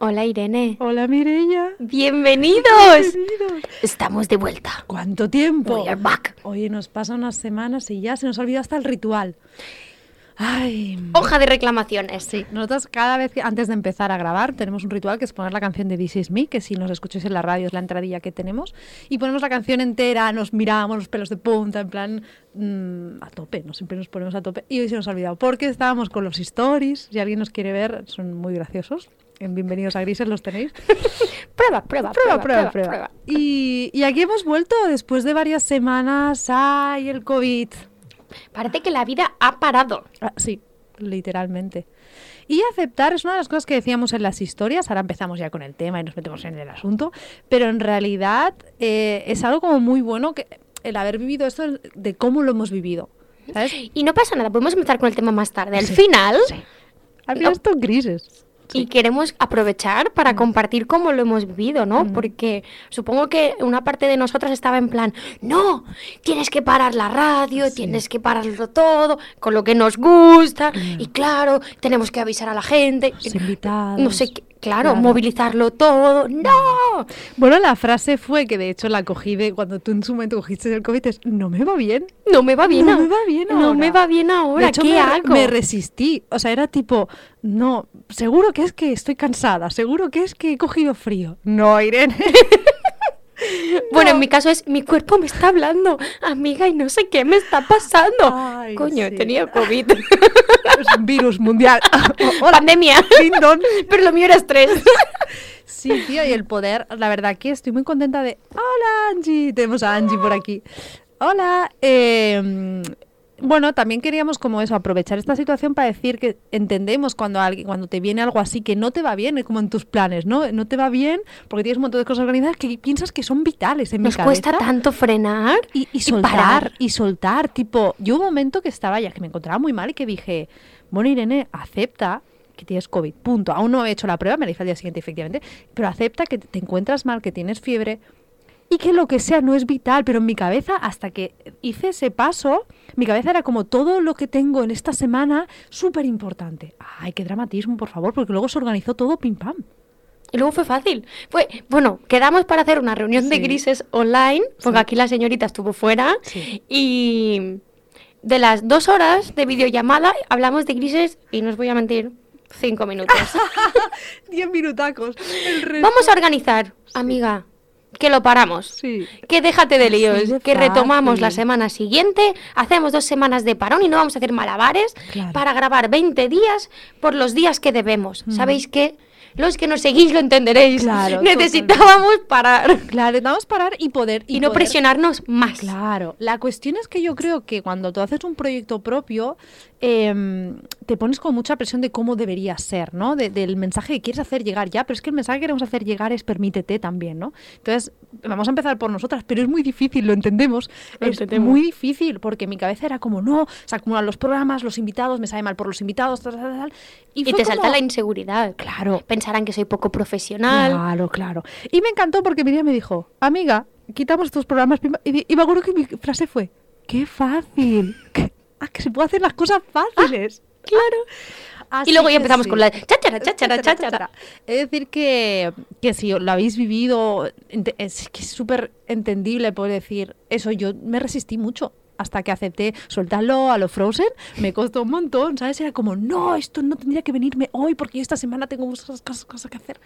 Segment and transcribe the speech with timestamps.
[0.00, 0.76] Hola Irene.
[0.78, 1.72] Hola Mireia.
[1.80, 2.62] Bienvenidos.
[3.02, 3.64] Bienvenidos.
[3.82, 4.84] Estamos de vuelta.
[4.86, 5.82] ¿Cuánto tiempo?
[5.82, 6.36] We are back.
[6.44, 9.34] Oye, nos pasa unas semanas y ya se nos ha olvidado hasta el ritual.
[10.36, 10.96] Ay.
[11.14, 12.22] Hoja de reclamaciones.
[12.22, 15.32] Sí, nosotros cada vez que antes de empezar a grabar tenemos un ritual que es
[15.32, 17.72] poner la canción de This Is Me, que si nos escucháis en la radio es
[17.72, 18.76] la entradilla que tenemos,
[19.08, 22.22] y ponemos la canción entera, nos miramos los pelos de punta, en plan
[22.54, 24.64] mm, a tope, no siempre nos ponemos a tope.
[24.68, 27.72] Y hoy se nos ha olvidado porque estábamos con los stories, si alguien nos quiere
[27.72, 29.10] ver, son muy graciosos.
[29.40, 30.72] En Bienvenidos a Grises los tenéis.
[31.54, 33.10] Prueba, prueba, Prueba, prueba, prueba.
[33.26, 36.46] Y, y aquí hemos vuelto después de varias semanas.
[36.48, 37.68] ¡Ay, el COVID!
[38.52, 40.04] Parece que la vida ha parado.
[40.20, 40.60] Ah, sí,
[40.98, 41.86] literalmente.
[42.46, 44.88] Y aceptar es una de las cosas que decíamos en las historias.
[44.88, 47.12] Ahora empezamos ya con el tema y nos metemos en el asunto.
[47.48, 50.46] Pero en realidad eh, es algo como muy bueno que
[50.84, 53.08] el haber vivido esto de cómo lo hemos vivido.
[53.52, 53.72] ¿Sabes?
[53.94, 55.78] Y no pasa nada, podemos empezar con el tema más tarde.
[55.78, 56.54] Al Sí, final, sí.
[57.26, 57.70] Al final esto
[58.72, 62.06] y queremos aprovechar para compartir cómo lo hemos vivido, ¿no?
[62.12, 65.84] Porque supongo que una parte de nosotras estaba en plan, no,
[66.22, 71.06] tienes que parar la radio, tienes que pararlo todo, con lo que nos gusta, y
[71.08, 73.14] claro, tenemos que avisar a la gente.
[73.22, 74.00] Los invitados.
[74.00, 74.96] No sé, qué- claro, Claro.
[74.96, 76.28] movilizarlo todo.
[76.28, 77.06] ¡No!
[77.36, 80.36] Bueno, la frase fue que de hecho la cogí de cuando tú en su momento
[80.36, 82.06] cogiste el COVID, es no me va bien.
[82.32, 83.78] No me va bien No me va bien No ahora.
[83.78, 84.64] me va bien ahora.
[84.64, 85.28] De hecho, ¿Qué me, hago?
[85.28, 86.22] me resistí.
[86.30, 87.08] O sea, era tipo,
[87.42, 91.38] no, seguro que es que estoy cansada, seguro que es que he cogido frío.
[91.44, 92.16] No, Irene.
[93.92, 97.24] Bueno, en mi caso es mi cuerpo me está hablando, amiga, y no sé qué
[97.24, 98.32] me está pasando.
[98.34, 99.14] Ay, Coño, sí.
[99.14, 99.86] tenía COVID.
[100.80, 101.80] es un virus mundial.
[102.42, 103.04] Hola, Pandemia.
[103.88, 104.70] Pero lo mío era estrés.
[105.64, 108.38] Sí, tío, y el poder, la verdad que estoy muy contenta de...
[108.52, 109.52] Hola, Angie.
[109.52, 110.62] Tenemos a Angie por aquí.
[111.20, 111.70] Hola.
[111.80, 112.82] eh,
[113.40, 117.86] bueno, también queríamos como eso, aprovechar esta situación para decir que entendemos cuando alguien, cuando
[117.86, 120.50] te viene algo así que no te va bien, como en tus planes, ¿no?
[120.52, 123.44] No te va bien porque tienes un montón de cosas organizadas que piensas que son
[123.44, 124.66] vitales en Nos mi cuesta cabeza.
[124.66, 126.72] tanto frenar y, y soltar, parar.
[126.78, 129.94] y soltar, tipo, yo un momento que estaba ya, que me encontraba muy mal y
[129.94, 130.48] que dije,
[130.90, 132.22] bueno, Irene, acepta
[132.56, 133.52] que tienes COVID, punto.
[133.52, 135.42] Aún no he hecho la prueba, me la hice al día siguiente, efectivamente,
[135.74, 138.00] pero acepta que te encuentras mal, que tienes fiebre
[138.70, 141.88] y que lo que sea no es vital, pero en mi cabeza, hasta que hice
[141.88, 146.74] ese paso, mi cabeza era como todo lo que tengo en esta semana, súper importante.
[147.00, 149.56] Ay, qué dramatismo, por favor, porque luego se organizó todo pim pam.
[150.30, 151.06] Y luego fue fácil.
[151.30, 154.82] Fue, bueno, quedamos para hacer una reunión de grises online, porque Sí.
[154.82, 156.16] aquí la señorita estuvo fuera.
[156.20, 156.62] Sí.
[156.68, 157.60] Y
[158.22, 162.12] de las dos horas de videollamada hablamos de grises, y no os voy a mentir,
[162.50, 163.16] cinco minutos.
[164.30, 165.16] Diez minutacos.
[165.46, 167.46] El resto- Vamos a organizar, amiga,
[167.98, 168.66] que lo paramos.
[168.66, 169.06] Sí.
[169.28, 173.82] Que déjate de líos, de que retomamos la semana siguiente, hacemos dos semanas de parón
[173.82, 175.32] y no vamos a hacer malabares Claro.
[175.32, 178.24] para grabar 20 días por los días que debemos.
[178.26, 178.32] Mm.
[178.32, 178.96] ¿Sabéis qué?
[179.34, 180.82] Los que nos seguís lo entenderéis.
[180.82, 184.24] Claro, Necesitábamos parar Claro, a parar y poder...
[184.26, 185.60] y, no poder- presionarnos más.
[185.60, 189.36] Claro, la cuestión es que yo creo que cuando tú haces un proyecto propio,
[189.80, 193.14] em, te pones con mucha presión de cómo debería ser, ¿no?
[193.16, 195.62] De- del mensaje que quieres hacer llegar ya, pero es que el mensaje que queremos
[195.62, 197.32] hacer llegar es permítete también, ¿no?
[197.58, 197.92] Entonces,
[198.24, 200.68] vamos a empezar por nosotras, pero es muy difícil, lo entendemos.
[201.00, 201.48] Lo es entendemos.
[201.48, 205.26] muy difícil, porque mi cabeza era como, no, se acumulan los programas, los invitados, me
[205.26, 206.72] sabe mal por los invitados, tal, tal, tal.
[207.14, 208.54] Y, te salta la inseguridad.
[208.56, 209.02] Claro.
[209.06, 210.72] Pensarán que soy poco profesional.
[210.72, 211.42] Claro, claro.
[211.70, 214.80] Y me encantó porque Miriam me dijo, amiga, quitamos estos programas.
[214.80, 216.50] pim, pam", Y, y me acuerdo que mi frase fue,
[216.86, 217.96] qué fácil.
[218.12, 218.27] Que,
[218.60, 220.42] ah, que se puede hacer las cosas fáciles.
[220.62, 220.96] claro.
[221.86, 222.50] Y luego ya empezamos sí.
[222.50, 224.10] con la cháchara, cháchara, cháchara.
[224.46, 225.52] Es decir, que,
[225.82, 230.50] que si lo habéis vivido, es que es súper entendible poder decir eso.
[230.50, 234.08] Yo me resistí mucho hasta que acepté soltarlo a lo Frozen.
[234.38, 235.60] Me costó un montón, ¿sabes?
[235.60, 239.24] Era como, no, esto no tendría que venirme hoy porque esta semana tengo muchas cosas,
[239.24, 239.80] cosas que hacer.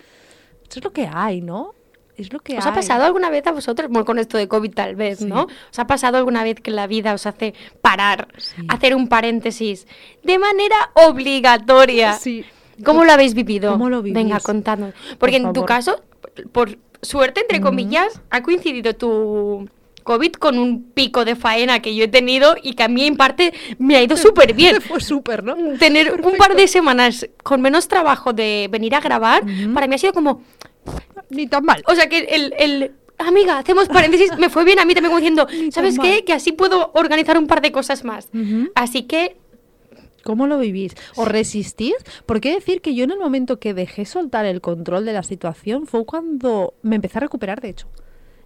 [0.69, 1.75] Eso es lo que hay, ¿no?
[2.17, 2.73] Es lo que ¿Os hay.
[2.73, 5.25] ha pasado alguna vez a vosotros, bueno, con esto de COVID tal vez, Sí.
[5.25, 5.45] ¿no?
[5.71, 8.63] ¿Os ha pasado alguna vez que la vida os hace parar, Sí.
[8.69, 9.87] hacer un paréntesis
[10.23, 12.15] de manera obligatoria?
[12.15, 12.45] Sí.
[12.85, 13.73] ¿Cómo lo habéis vivido?
[13.73, 14.15] ¿Cómo lo vivís?
[14.15, 14.95] Venga, contadnos.
[15.19, 16.03] Porque en tu caso,
[16.53, 19.69] por suerte, entre comillas, ha coincidido tu
[20.03, 23.17] COVID con un pico de faena que yo he tenido y que a mí en
[23.17, 24.17] parte me ha ido
[24.47, 24.81] súper bien.
[24.81, 25.55] Fue súper, ¿no?
[25.79, 29.43] Tener un par de semanas con menos trabajo de venir a grabar,
[29.75, 30.43] para mí ha sido como,
[31.31, 31.83] Ni tan mal.
[31.87, 35.21] o sea que el, el- amiga, hacemos paréntesis, me fue bien a mí también como
[35.21, 36.07] diciendo, ¿sabes mal.
[36.07, 36.25] qué?
[36.25, 38.29] Que así puedo organizar un par de cosas más.
[38.75, 39.37] Así que,
[40.25, 40.95] ¿Cómo lo vivís?
[41.17, 41.95] ¿Os resistís?
[42.27, 45.89] Porque decir que yo en el momento que dejé soltar el control de la situación
[45.89, 47.89] fue cuando me empecé a recuperar, de hecho.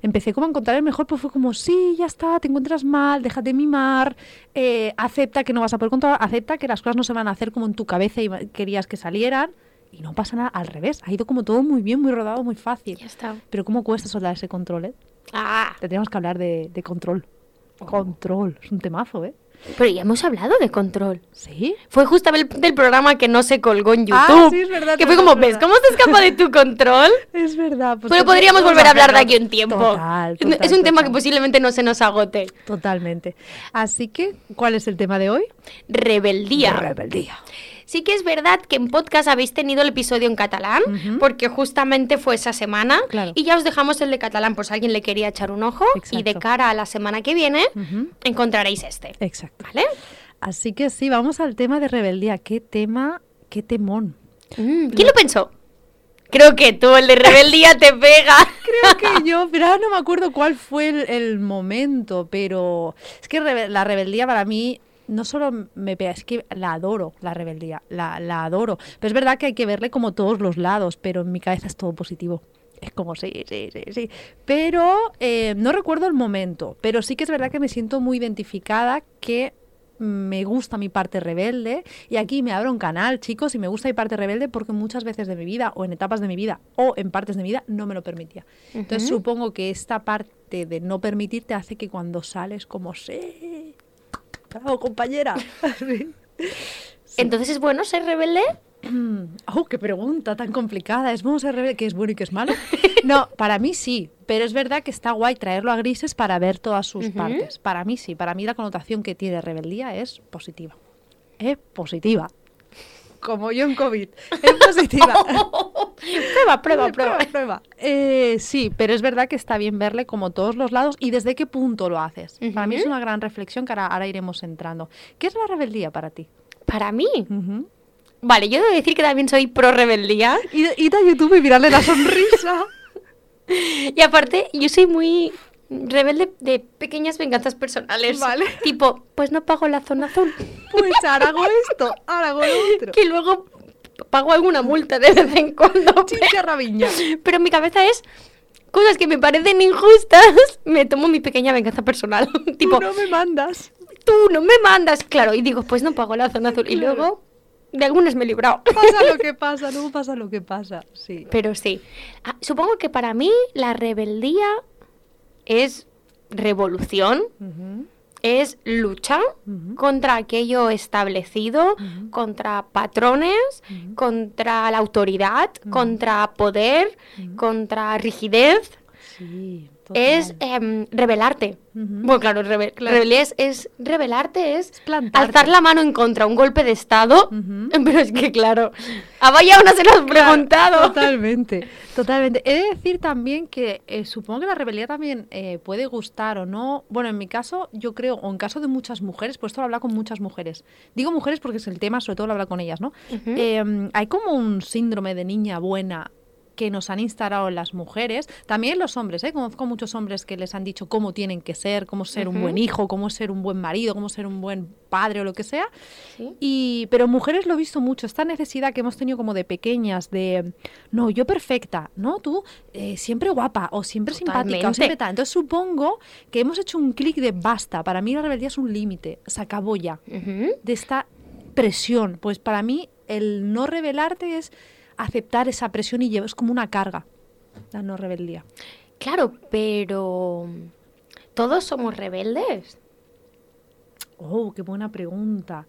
[0.00, 3.22] Empecé como a encontrar el mejor, pues fue como, sí, ya está, te encuentras mal,
[3.22, 4.16] déjate mimar,
[4.54, 7.28] eh, acepta que no vas a poder controlar, acepta que las cosas no se van
[7.28, 9.50] a hacer como en tu cabeza y querías que salieran,
[9.92, 12.54] y no pasa nada, al revés, ha ido como todo muy bien, muy rodado, muy
[12.54, 12.96] fácil.
[12.98, 13.36] Ya está.
[13.50, 14.94] Pero ¿cómo cuesta soltar ese control, eh?
[15.32, 17.26] Ah, Tendríamos que hablar de, de control.
[17.78, 19.34] Control, es un temazo, ¿eh?
[19.76, 21.20] pero ya hemos hablado de control.
[21.32, 21.74] ¿Sí?
[21.88, 24.18] Fue justamente el del programa que no se colgó en YouTube.
[24.18, 27.10] Ah, sí, es verdad, Que fue como, es ¿ves cómo se escapa de tu control?
[27.32, 27.98] Es verdad.
[28.00, 29.76] pues Pero podríamos volver a hablar de aquí un tiempo.
[29.76, 32.46] Total, es total, un tema que posiblemente no se nos agote.
[32.64, 33.34] Totalmente.
[33.72, 35.44] Así que, ¿cuál es el tema de hoy?
[35.88, 36.74] Rebeldía.
[36.74, 37.38] Rebeldía.
[37.86, 40.82] Sí que es verdad que en podcast habéis tenido el episodio en catalán,
[41.20, 43.00] porque justamente fue esa semana.
[43.08, 43.32] Claro.
[43.36, 45.84] Y ya os dejamos el de catalán por si alguien le quería echar un ojo.
[46.10, 47.64] Y de cara a la semana que viene,
[48.24, 49.12] encontraréis este.
[49.20, 49.64] Exacto.
[49.64, 49.86] ¿Vale?
[50.40, 52.38] Así que sí, vamos al tema de rebeldía.
[52.38, 54.16] ¿Qué tema, qué temón?
[54.56, 55.50] Mm, ¿Quién lo pensó?
[56.28, 58.36] Creo que tú, el de rebeldía, te pega.
[58.98, 63.40] Creo que yo, pero no me acuerdo cuál fue el, el momento, pero es que
[63.40, 67.82] rebe- la rebeldía para mí no solo me pega, es que la adoro, la rebeldía,
[67.88, 68.78] la, la adoro.
[69.00, 71.66] Pero es verdad que hay que verle como todos los lados, pero en mi cabeza
[71.66, 72.42] es todo positivo.
[72.80, 74.10] Es como, sí, sí, sí, sí.
[74.44, 78.18] Pero eh, no recuerdo el momento, pero sí que es verdad que me siento muy
[78.18, 79.54] identificada que
[79.98, 83.88] me gusta mi parte rebelde y aquí me abro un canal, chicos, y me gusta
[83.88, 86.60] mi parte rebelde porque muchas veces de mi vida o en etapas de mi vida
[86.76, 88.44] o en partes de mi vida no me lo permitía.
[88.74, 93.55] Entonces supongo que esta parte de no permitirte hace que cuando sales como sí,
[94.48, 95.34] bravo compañera.
[95.78, 97.22] Sí.
[97.22, 98.42] Entonces, ¿es bueno ser rebelde?
[99.54, 101.12] Oh, qué pregunta tan complicada.
[101.12, 101.76] ¿Es bueno ser rebelde?
[101.76, 102.52] ¿Qué es bueno y qué es malo?
[103.04, 106.58] No, para mí sí, pero es verdad que está guay traerlo a grises para ver
[106.58, 107.58] todas sus partes.
[107.58, 110.76] Para mí sí, para mí la connotación que tiene rebeldía es positiva.
[111.38, 112.28] Es positiva.
[113.26, 114.08] Como yo en COVID.
[114.40, 115.14] Es positiva.
[116.32, 117.18] prueba, prueba, prueba.
[117.18, 117.62] prueba.
[117.76, 121.34] Eh, sí, pero es verdad que está bien verle como todos los lados y desde
[121.34, 122.38] qué punto lo haces.
[122.54, 124.88] Para mí es una gran reflexión que ahora, ahora iremos entrando.
[125.18, 126.28] ¿Qué es la rebeldía para ti?
[126.66, 127.08] Para mí.
[128.22, 130.38] Vale, yo debo decir que también soy pro rebeldía.
[130.52, 132.64] Id, id a YouTube y mirarle la sonrisa.
[133.48, 135.32] Y aparte, yo soy muy
[135.70, 138.20] rebelde de pequeñas venganzas personales.
[138.20, 138.44] Vale.
[138.62, 140.32] Tipo, pues no pago la zona azul.
[140.72, 142.92] Pues ahora hago esto, ahora hago lo otro.
[142.92, 143.46] Que luego
[144.10, 145.92] pago alguna multa de vez en cuando.
[146.06, 146.88] Chicha rabiña.
[147.22, 148.02] Pero mi cabeza es
[148.70, 150.60] cosas que me parecen injustas.
[150.64, 152.28] Me tomo mi pequeña venganza personal.
[152.58, 153.72] tipo, Tú no me mandas.
[154.04, 155.02] tú no me mandas.
[155.04, 156.68] Claro, y digo, pues no pago la zona azul.
[156.70, 157.22] Y luego,
[157.72, 158.62] de algunas me he librado.
[158.64, 160.84] Pasa lo que pasa, no pasa lo que pasa.
[160.92, 161.26] Sí.
[161.30, 161.80] Pero sí.
[162.22, 164.46] Ah, supongo que para mí la rebeldía
[165.46, 165.86] es
[166.30, 167.22] revolución,
[168.22, 169.20] es lucha
[169.76, 171.76] contra aquello establecido,
[172.10, 173.62] contra patrones,
[173.94, 176.96] contra la autoridad, contra poder,
[177.36, 178.70] contra rigidez.
[179.16, 179.70] Sí.
[179.94, 180.48] Es total.
[180.64, 181.58] em, rebelarte.
[181.74, 181.86] Ujú.
[182.02, 182.96] Bueno, claro, rebe- Claro.
[182.96, 185.18] es, es rebelarte, es plantarte.
[185.28, 187.30] alzar la mano en contra un golpe de Estado.
[187.84, 188.72] Pero es que, claro,
[189.20, 190.88] a vaya una se lo has preguntado.
[190.88, 192.42] Totalmente, totalmente.
[192.44, 196.46] He de decir también que eh, supongo que la rebeldía también eh, puede gustar o
[196.46, 196.84] no.
[196.88, 199.66] Bueno, en mi caso, yo creo, o en caso de muchas mujeres, pues esto lo
[199.66, 200.64] habla con muchas mujeres.
[200.96, 202.92] Digo mujeres porque es el tema, sobre todo lo habla con ellas, ¿no?
[203.10, 206.10] Eh, hay como un síndrome de niña buena
[206.56, 209.32] que nos han instalado las mujeres, también los hombres, ¿eh?
[209.32, 212.58] conozco muchos hombres que les han dicho cómo tienen que ser, cómo ser un buen
[212.58, 215.68] hijo, cómo ser un buen marido, cómo ser un buen padre o lo que sea,
[216.16, 216.32] Sí.
[216.40, 220.10] y, pero mujeres lo he visto mucho, esta necesidad que hemos tenido como de pequeñas,
[220.10, 220.52] de,
[220.90, 222.42] no, yo perfecta, no, tú
[222.72, 225.10] eh, siempre guapa o siempre simpática o siempre tal.
[225.10, 225.98] Entonces supongo
[226.30, 229.40] que hemos hecho un clic de basta, para mí la rebeldía es un límite, se
[229.42, 231.06] acabó ya, de esta
[231.54, 232.18] presión.
[232.20, 234.52] Pues para mí el no rebelarte es
[234.96, 237.06] aceptar esa presión y llevar, es como una carga,
[237.72, 238.44] la no rebeldía.
[238.98, 240.48] Claro, pero
[241.34, 242.78] todos somos rebeldes.
[244.18, 245.66] Oh, qué buena pregunta.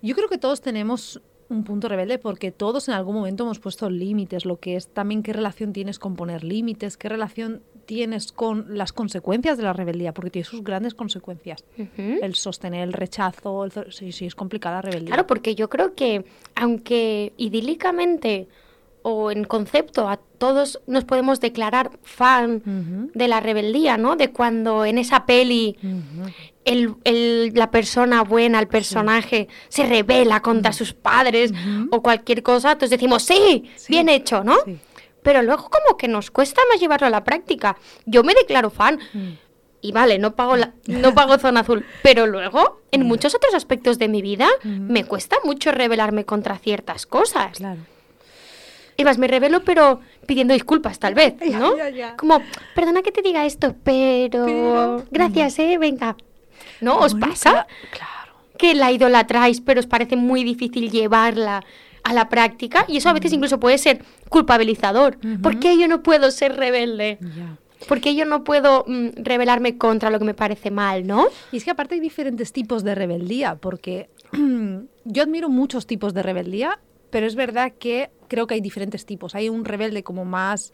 [0.00, 3.90] Yo creo que todos tenemos un punto rebelde porque todos en algún momento hemos puesto
[3.90, 8.76] límites, lo que es también qué relación tienes con poner límites, qué relación tienes con
[8.76, 11.64] las consecuencias de la rebeldía, porque tiene sus grandes consecuencias.
[11.98, 15.08] El sostener el rechazo, el sí, sí, es complicada la rebeldía.
[15.08, 16.24] Claro, porque yo creo que
[16.54, 18.48] aunque idílicamente
[19.04, 22.62] o en concepto a todos nos podemos declarar fan
[23.14, 24.14] de la rebeldía, ¿no?
[24.14, 25.76] De cuando en esa peli
[26.64, 31.52] el, el- la persona buena, el personaje, se revela contra sus padres
[31.90, 34.54] o cualquier cosa, entonces decimos, sí, Sí, bien hecho, ¿no?
[34.64, 34.78] sí.
[35.22, 37.76] Pero luego como que nos cuesta más llevarlo a la práctica.
[38.06, 39.28] Yo me declaro fan Mm.
[39.80, 43.98] y vale, no pago, la- no pago zona azul, pero luego en muchos otros aspectos
[43.98, 44.68] de mi vida Ujú.
[44.68, 47.58] me cuesta mucho rebelarme contra ciertas cosas.
[47.58, 47.80] Claro.
[48.96, 51.76] Y más, me revelo, pero pidiendo disculpas, tal vez, Ya, ¿no?
[51.76, 52.16] ya, ya.
[52.16, 52.42] Como,
[52.74, 54.44] perdona que te diga esto, pero...
[54.44, 55.78] Pero- Gracias, ¿eh?
[55.78, 56.16] Venga.
[56.80, 57.50] ¿No os pasa?
[57.52, 58.32] cla- Claro.
[58.58, 61.64] Que la idolatráis, pero os parece muy difícil llevarla
[62.02, 65.18] a la práctica y eso a veces incluso puede ser culpabilizador.
[65.42, 67.18] ¿Por qué yo no puedo ser rebelde?
[67.20, 67.58] Ya.
[67.88, 71.26] ¿Por qué yo no puedo mm, rebelarme contra lo que me parece mal, no?
[71.50, 74.08] Y es que aparte hay diferentes tipos de rebeldía, porque
[75.04, 76.78] yo admiro muchos tipos de rebeldía,
[77.10, 79.34] pero es verdad que creo que hay diferentes tipos.
[79.34, 80.72] Hay un rebelde como más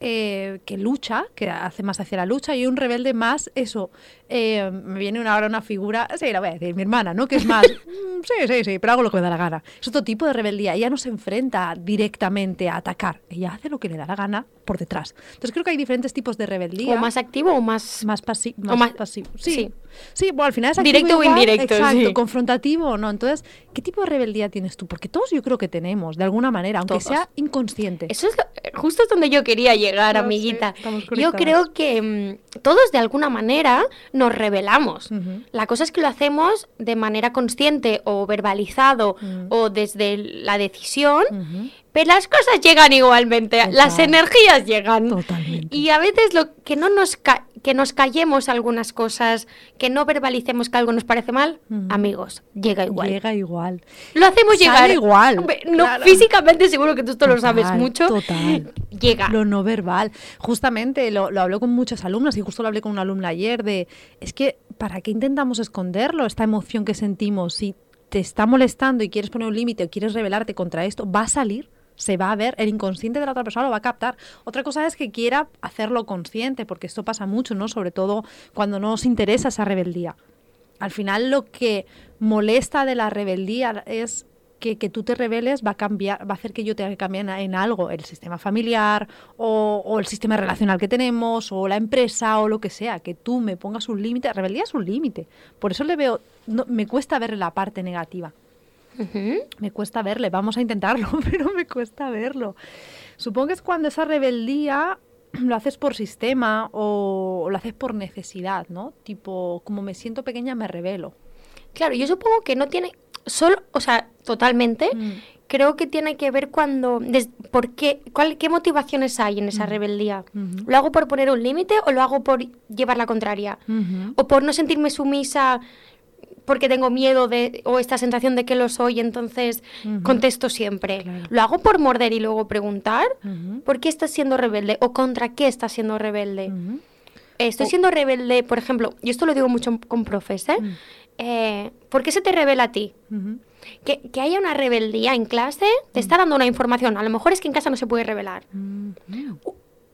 [0.00, 3.90] eh, que lucha, que hace más hacia la lucha, y un rebelde más eso.
[4.28, 7.26] Eh, me viene ahora una figura, sí, la voy a decir, mi hermana, ¿no?
[7.26, 9.62] Que es más, "Mm, sí, sí, sí, pero hago lo que me da la gana.
[9.80, 10.74] Es otro tipo de rebeldía.
[10.74, 14.46] Ella no se enfrenta directamente a atacar, ella hace lo que le da la gana
[14.64, 15.14] por detrás.
[15.28, 16.94] Entonces creo que hay diferentes tipos de rebeldía.
[16.94, 18.04] O más activo o más...
[18.04, 19.30] más, pasi- O más pasivo.
[19.36, 19.50] Sí.
[19.52, 19.72] sí.
[20.12, 20.26] sí.
[20.30, 22.12] bueno, al final es activo Directo o indirecto, Exacto, sí.
[22.12, 23.08] confrontativo o no.
[23.08, 24.86] Entonces, ¿qué tipo de rebeldía tienes tú?
[24.86, 27.04] Porque todos yo creo que tenemos, de alguna manera, aunque Todos.
[27.04, 28.06] sea inconsciente.
[28.10, 30.74] Eso es lo- justo es donde yo quería llegar, amiguita.
[31.16, 32.02] yo creo que
[32.52, 33.86] mm, todos de alguna manera
[34.18, 35.10] nos rebelamos.
[35.10, 35.42] Ujú.
[35.52, 39.16] La cosa es que lo hacemos de manera consciente o verbalizado
[39.48, 41.24] o desde la decisión,
[41.92, 45.08] pero las cosas llegan igualmente, las energías llegan.
[45.08, 45.74] Totalmente.
[45.76, 49.46] Y a veces lo que no nos ca- que nos callemos algunas cosas,
[49.78, 53.08] que no verbalicemos que algo nos parece mal, amigos, llega igual.
[53.08, 53.82] Llega igual.
[54.14, 54.90] Lo hacemos Sale llegar.
[54.90, 55.36] igual,
[55.66, 56.04] No, claro.
[56.04, 58.06] físicamente seguro que tú esto lo sabes mucho.
[58.08, 58.72] total.
[59.00, 59.28] Llega.
[59.28, 60.10] Lo no verbal.
[60.38, 63.62] Justamente lo, lo hablé con muchas alumnas y justo lo hablé con una alumna ayer
[63.62, 63.88] de,
[64.20, 67.54] es que, ¿para qué intentamos esconderlo, esta emoción que sentimos?
[67.54, 67.74] Si
[68.08, 71.28] te está molestando y quieres poner un límite o quieres rebelarte contra esto, va a
[71.28, 74.16] salir, se va a ver, el inconsciente de la otra persona lo va a captar.
[74.44, 77.68] Otra cosa es que quiera hacerlo consciente, porque esto pasa mucho, ¿no?
[77.68, 78.24] Sobre todo
[78.54, 80.16] cuando no os interesa esa rebeldía.
[80.78, 81.86] Al final lo que
[82.20, 84.26] molesta de la rebeldía es
[84.60, 87.28] que, que tú te rebeles va a cambiar, va a hacer que yo que cambiar
[87.40, 92.38] en, algo, el sistema familiar o, o el sistema relacional que tenemos o la empresa
[92.40, 94.32] o lo que sea, que tú me pongas un límite.
[94.32, 95.28] Rebeldía es un límite.
[95.58, 98.32] Por eso le veo, no, me cuesta ver la parte negativa.
[99.58, 102.56] Me cuesta verle, vamos a intentarlo, pero me cuesta verlo.
[103.16, 104.98] Supongo que es cuando esa rebeldía
[105.32, 108.92] lo haces por sistema o, o lo haces por necesidad, ¿no?
[109.02, 111.14] Tipo, como me siento pequeña, me rebelo.
[111.74, 112.92] Claro, yo supongo que no tiene
[113.26, 114.88] solo, o sea, totalmente.
[114.94, 115.12] Mm.
[115.48, 119.64] Creo que tiene que ver cuando, des- ¿por qué, cuál, qué motivaciones hay en esa
[119.64, 120.24] rebeldía?
[120.34, 120.64] Ujú.
[120.70, 123.58] ¿Lo hago por poner un límite o lo hago por llevar la contraria?
[124.16, 125.60] ¿O por no sentirme sumisa
[126.48, 129.62] porque tengo miedo de, o esta sensación de que lo soy, entonces
[130.02, 131.04] contesto siempre?
[131.04, 131.24] Claro.
[131.30, 133.06] ¿Lo hago por morder y luego preguntar?
[133.64, 134.78] ¿Por qué estás siendo rebelde?
[134.80, 136.46] ¿O contra qué estás siendo rebelde?
[137.38, 140.56] Eh, Estoy O- siendo rebelde, por ejemplo, y esto lo digo mucho con profes, ¿eh?
[140.60, 140.70] Mm.
[141.18, 142.94] Eh, ¿Por qué se te revela a ti?
[143.84, 146.96] Que, que haya una rebeldía en clase te está dando una información.
[146.96, 148.42] A lo mejor es que en casa no se puede revelar.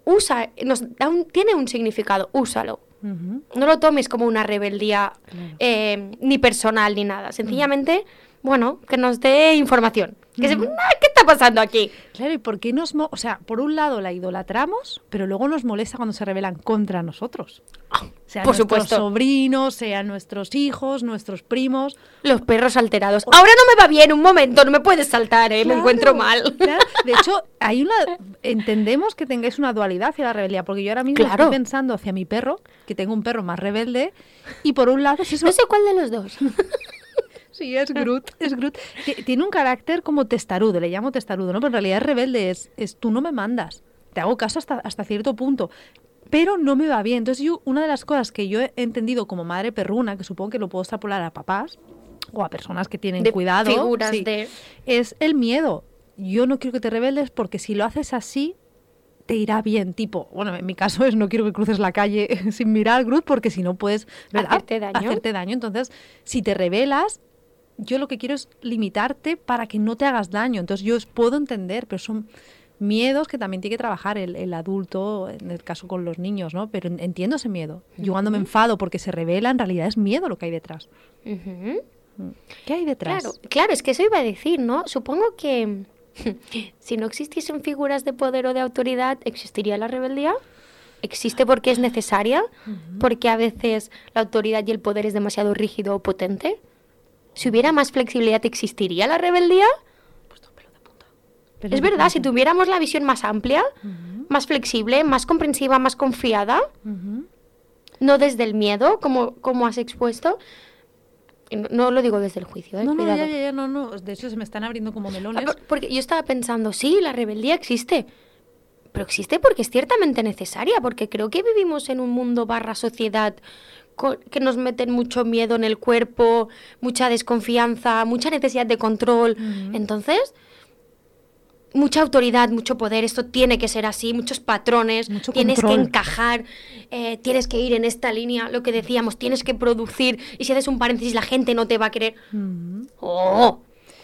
[0.04, 2.80] Usa, nos da un- tiene un significado, úsalo.
[3.02, 5.46] No lo tomes como una rebeldía Claro.
[5.58, 7.32] eh, ni personal ni nada.
[7.32, 8.04] Sencillamente,
[8.44, 10.16] bueno, que nos dé información.
[10.36, 11.92] Que se- "Ah, ¿Qué está pasando aquí?
[12.12, 12.92] Claro, ¿y por qué nos...
[12.96, 16.56] mo- O sea, por un lado la idolatramos, pero luego nos molesta cuando se rebelan
[16.56, 17.62] contra nosotros.
[18.26, 18.96] Sean por nuestros supuesto.
[18.96, 21.96] sobrinos, sean nuestros hijos, nuestros primos.
[22.24, 23.24] Los perros alterados.
[23.32, 25.58] Ahora no me va bien, un momento, no me puedes saltar, ¿eh?
[25.58, 26.42] me Claro, encuentro mal.
[26.58, 26.84] claro.
[27.04, 27.94] De hecho, hay una
[28.42, 31.44] entendemos que tengáis una dualidad hacia la rebeldía, porque yo ahora mismo Claro.
[31.44, 34.12] estoy pensando hacia mi perro, que tengo un perro más rebelde,
[34.64, 35.46] y por un lado es eso.
[35.46, 36.36] No sé cuál de los dos.
[37.54, 38.76] Sí, es Groot, es Groot.
[39.04, 41.60] Ti- Tiene un carácter como testarudo, le llamo testarudo, ¿no?
[41.60, 43.82] Pero en realidad es rebelde, es, es tú no me mandas.
[44.12, 45.70] Te hago caso hasta, hasta cierto punto.
[46.30, 47.18] Pero no me va bien.
[47.18, 50.50] Entonces yo, una de las cosas que yo he entendido como madre perruna, que supongo
[50.50, 51.78] que lo puedo extrapolar a papás
[52.32, 54.48] o a personas que tienen De cuidado, figuras sí, de-
[54.86, 55.84] es el miedo.
[56.16, 58.56] Yo no quiero que te rebeldes porque si lo haces así,
[59.26, 59.94] te irá bien.
[59.94, 63.24] Tipo, bueno, en mi caso es no quiero que cruces la calle sin mirar, Groot,
[63.24, 64.50] porque si no puedes ¿verdad?
[64.52, 64.98] Hacerte daño.
[65.10, 65.52] Hacerte daño.
[65.54, 65.92] Entonces,
[66.24, 67.20] si te rebelas,
[67.78, 70.60] yo lo que quiero es limitarte para que no te hagas daño.
[70.60, 72.28] Entonces yo os puedo entender, pero son
[72.78, 76.54] miedos que también tiene que trabajar el, el adulto, en el caso con los niños,
[76.54, 76.68] ¿no?
[76.70, 77.82] Pero en- entiendo ese miedo.
[77.96, 80.88] Yo cuando me enfado porque se revela, en realidad es miedo lo que hay detrás.
[81.24, 81.82] Ujú.
[82.66, 83.22] ¿Qué hay detrás?
[83.22, 84.84] Claro, claro, es que eso iba a decir, ¿no?
[84.86, 85.84] Supongo que
[86.78, 90.34] si no existiesen figuras de poder o de autoridad, ¿existiría la rebeldía?
[91.02, 92.42] ¿Existe porque es necesaria?
[92.98, 96.58] ¿Porque a veces la autoridad y el poder es demasiado rígido o potente?
[97.34, 99.66] Si hubiera más flexibilidad, ¿existiría la rebeldía?
[101.60, 102.30] Pero es de verdad, si punta.
[102.30, 103.62] tuviéramos la visión más amplia,
[104.28, 106.60] más flexible, más comprensiva, más confiada,
[108.00, 110.38] no desde el miedo, como, como has expuesto,
[111.50, 112.84] no, no lo digo desde el juicio, ¿eh?
[112.84, 113.18] No, no, Cuidado.
[113.18, 113.90] ya, ya, ya, no, no.
[113.90, 115.44] De hecho, se me están abriendo como Ah, melones.
[115.44, 118.06] por- Porque yo estaba pensando, sí, la rebeldía existe,
[118.92, 123.34] pero existe porque es ciertamente necesaria, porque creo que vivimos en un mundo barra sociedad
[124.30, 126.48] que nos meten mucho miedo en el cuerpo,
[126.80, 129.36] mucha desconfianza, mucha necesidad de control.
[129.72, 130.34] Entonces,
[131.74, 135.76] mucha autoridad, mucho poder, esto tiene que ser así, muchos patrones, Mucho tienes control.
[135.76, 136.44] que encajar,
[136.90, 140.52] eh, tienes que ir en esta línea, lo que decíamos, tienes que producir, y si
[140.52, 142.14] haces un paréntesis la gente no te va a querer.
[143.00, 143.60] ¡Oh!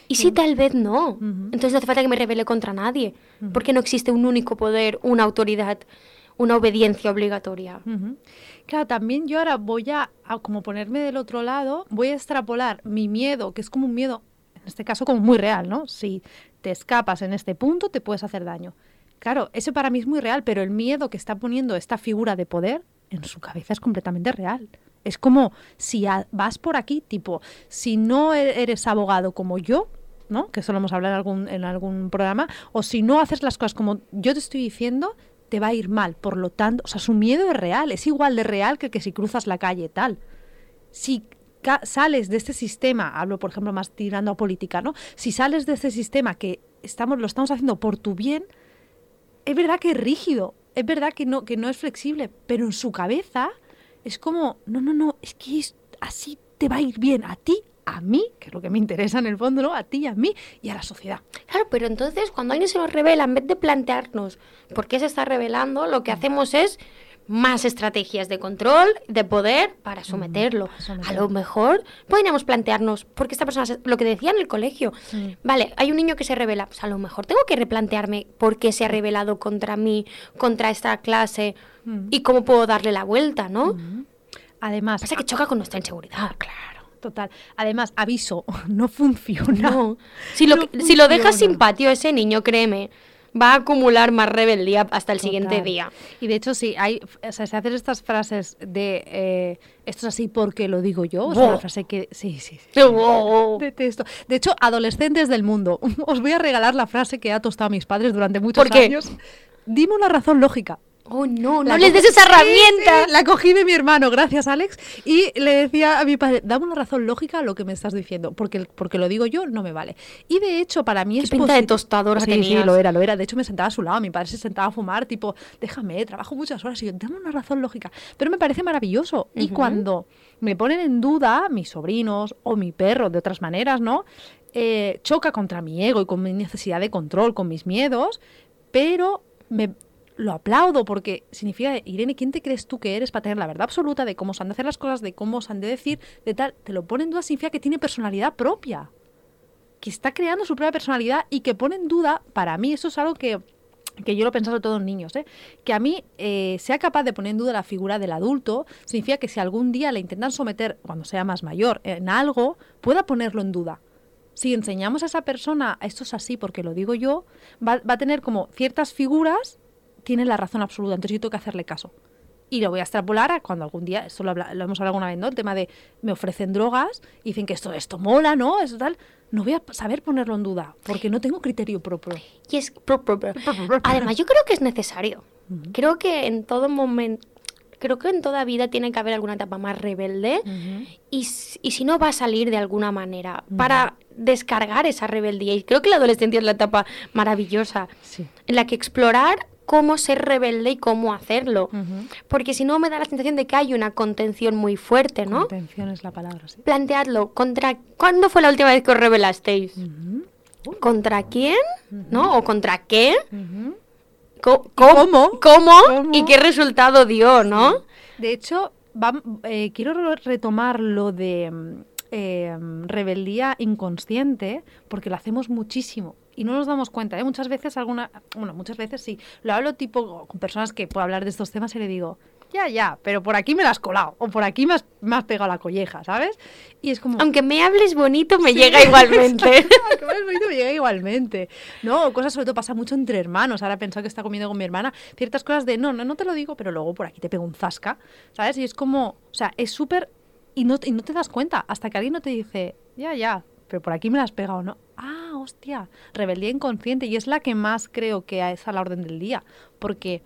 [0.08, 3.14] Y si tal vez no, entonces no hace falta que me revele contra nadie,
[3.52, 5.78] porque no existe un único poder, una autoridad,
[6.36, 7.80] una obediencia obligatoria.
[8.70, 12.80] Claro, también yo ahora voy a, a como ponerme del otro lado, voy a extrapolar
[12.84, 14.22] mi miedo, que es como un miedo,
[14.54, 15.88] en este caso como muy real, ¿no?
[15.88, 16.22] Si
[16.60, 18.72] te escapas en este punto, te puedes hacer daño.
[19.18, 22.36] Claro, ese para mí es muy real, pero el miedo que está poniendo esta figura
[22.36, 24.68] de poder en su cabeza es completamente real.
[25.02, 29.88] Es como si vas por aquí, tipo, si no e- eres abogado como yo,
[30.28, 30.46] ¿no?
[30.52, 33.58] Que eso lo hemos hablado en algún, en algún programa, o si no haces las
[33.58, 35.16] cosas como yo te estoy diciendo,
[35.50, 36.14] te va a ir mal.
[36.14, 39.00] Por lo tanto, o sea, su miedo es real, es igual de real que que
[39.00, 40.18] si cruzas la calle tal.
[40.90, 41.24] Si
[41.82, 44.94] sales de este sistema, hablo por ejemplo más tirando a política, ¿no?
[45.16, 48.44] Si sales de este sistema que estamos, lo estamos haciendo por tu bien,
[49.44, 52.72] es verdad que es rígido, es verdad que no, que no es flexible, pero en
[52.72, 53.50] su cabeza
[54.04, 55.62] es como, no, no, no, es que
[56.00, 57.62] así te va a ir bien a ti,
[57.96, 59.74] a mí, que es lo que me interesa en el fondo, ¿no?
[59.74, 61.20] A ti, a mí y a la sociedad.
[61.46, 64.38] Claro, pero entonces cuando alguien se nos revela, en vez de plantearnos
[64.74, 66.78] por qué se está revelando, lo que hacemos es
[67.26, 70.68] más estrategias de control, de poder para someterlo.
[70.88, 74.48] para A lo mejor podríamos plantearnos, porque esta persona, se- lo que decía en el
[74.48, 74.92] colegio,
[75.44, 78.58] vale, hay un niño que se revela, pues a lo mejor tengo que replantearme por
[78.58, 80.06] qué se ha revelado contra mí,
[80.38, 81.54] contra esta clase
[81.84, 82.08] Mm.
[82.10, 83.76] y cómo puedo darle la vuelta, ¿no?
[84.60, 86.34] Además, Pasa que choca con nuestra inseguridad.
[86.36, 87.30] claro, total.
[87.56, 89.70] Además, aviso, no funciona.
[89.70, 89.98] No.
[90.34, 92.90] Si lo, No si lo dejas sin patio ese niño, créeme,
[93.40, 95.92] va a acumular más rebeldía hasta el siguiente día.
[96.20, 100.14] Y de hecho, sí, hay, o sea, se hacen estas frases de eh, esto es
[100.14, 101.30] así porque lo digo yo.
[101.32, 101.48] Es Buah.
[101.48, 102.08] una frase que.
[102.10, 102.82] Sí, sí, sí.
[102.82, 103.58] Wow.
[103.58, 104.04] Detesto.
[104.28, 107.70] De hecho, adolescentes del mundo, os voy a regalar la frase que ha tostado a
[107.70, 108.84] mis padres durante muchos ¿Por qué?
[108.84, 109.12] años.
[109.66, 110.78] Dime una razón lógica.
[111.12, 113.04] Oh, no, La no les des esa herramienta.
[113.06, 114.78] sí, la cogí de mi hermano, gracias Alex.
[115.04, 117.92] Y le decía a mi padre, dame una razón lógica a lo que me estás
[117.92, 119.96] diciendo, porque, porque lo digo yo, no me vale.
[120.28, 122.62] Y de hecho, para mí Qué es pinta de tostadora sí, tenías.
[122.62, 123.16] Sí, lo era, lo era.
[123.16, 126.06] De hecho, me sentaba a su lado, mi padre se sentaba a fumar, tipo, déjame,
[126.06, 127.90] trabajo muchas horas y yo, dame una razón lógica.
[128.16, 129.30] Pero me parece maravilloso.
[129.34, 130.06] Y cuando
[130.38, 134.04] me ponen en duda mis sobrinos o mi perro, de otras maneras, ¿no?
[134.52, 138.20] Eh, choca contra mi ego y con mi necesidad de control, con mis miedos,
[138.70, 139.74] pero me
[140.20, 143.62] lo aplaudo porque significa, Irene, ¿quién te crees tú que eres para tener la verdad
[143.62, 145.98] absoluta de cómo se han de hacer las cosas, de cómo se han de decir,
[146.26, 146.54] de tal?
[146.62, 148.90] Te lo pone en duda significa que tiene personalidad propia,
[149.80, 152.98] que está creando su propia personalidad y que pone en duda, para mí eso es
[152.98, 153.40] algo que,
[154.04, 155.24] que yo lo he pensado sobre todo en niños, ¿eh?
[155.64, 159.16] que a mí eh, sea capaz de poner en duda la figura del adulto, significa
[159.16, 163.40] que si algún día le intentan someter, cuando sea más mayor, en algo, pueda ponerlo
[163.40, 163.80] en duda
[164.34, 167.26] si enseñamos a esa persona esto es así porque lo digo yo,
[167.66, 169.59] va, va a tener como ciertas figuras,
[170.04, 171.92] tiene la razón absoluta, entonces yo tengo que hacerle caso.
[172.52, 174.96] Y lo voy a extrapolar a cuando algún día, esto lo, habla- lo hemos hablado
[174.96, 175.28] alguna vez, ¿no?
[175.28, 175.68] El tema de
[176.02, 178.60] me ofrecen drogas y dicen que esto, esto mola, ¿no?
[178.60, 178.98] Eso tal.
[179.30, 182.14] No voy a saber ponerlo en duda porque no tengo criterio propio.
[182.50, 182.72] Y es...
[182.72, 183.32] pro- pro- pro.
[183.84, 185.22] Además, yo creo que es necesario.
[185.72, 187.26] Creo que en todo momento...
[187.78, 190.42] Creo que en toda vida tiene que haber alguna etapa más rebelde
[191.10, 191.26] y,
[191.62, 195.54] y si no va a salir de alguna manera para descargar esa rebeldía.
[195.54, 196.84] Y creo que la adolescencia es la etapa
[197.14, 198.26] maravillosa Sí.
[198.46, 201.70] en la que explorar cómo ser rebelde y cómo hacerlo.
[202.26, 205.40] Porque si no me da la sensación de que hay una contención muy fuerte, ¿no?
[205.46, 206.60] Contención es la palabra, sí.
[206.64, 209.74] Planteadlo, contra ¿cuándo fue la última vez que os rebelasteis?
[210.80, 211.54] ¿Contra quién?
[212.10, 212.36] ¿No?
[212.36, 213.14] ¿O contra qué?
[214.40, 214.70] Cómo?
[214.74, 215.30] ¿Cómo?
[215.40, 215.72] ¿Cómo?
[216.12, 217.84] ¿Y qué resultado dio, no?
[218.18, 218.72] De hecho,
[219.44, 221.80] eh, quiero re- retomar lo de mm,
[222.10, 227.18] eh, mm, rebeldía inconsciente, porque lo hacemos muchísimo y no nos damos cuenta.
[227.18, 227.24] ¿eh?
[227.24, 229.18] Muchas veces, alguna, bueno, muchas veces sí.
[229.42, 232.18] Lo hablo tipo con personas que puedo hablar de estos temas y le digo,
[232.52, 235.14] ya, ya, pero por aquí me la has colado o por aquí me has, me
[235.14, 236.36] has pegado la colleja, ¿sabes?
[236.82, 237.20] Y es como...
[237.20, 239.58] Aunque me hables bonito, me Sí, llega igualmente.
[239.58, 241.48] exacto, que es bonito, me llega igualmente.
[241.84, 243.62] No, cosas sobre todo pasa mucho entre hermanos.
[243.62, 244.92] Ahora he pensado que está comiendo con mi hermana.
[245.16, 247.44] Ciertas cosas de, no, no, no te lo digo, pero luego por aquí te pego
[247.44, 247.98] un zasca,
[248.32, 248.58] ¿sabes?
[248.58, 250.10] Y es como, o sea, es súper...
[250.56, 253.44] Y no, y no te das cuenta hasta que alguien no te dice, ya, ya,
[253.68, 254.76] pero por aquí me la has pegado, ¿no?
[255.32, 257.06] Ah, hostia, rebeldía inconsciente.
[257.06, 259.44] Y es la que más creo que es a la orden del día.
[259.78, 260.22] Porque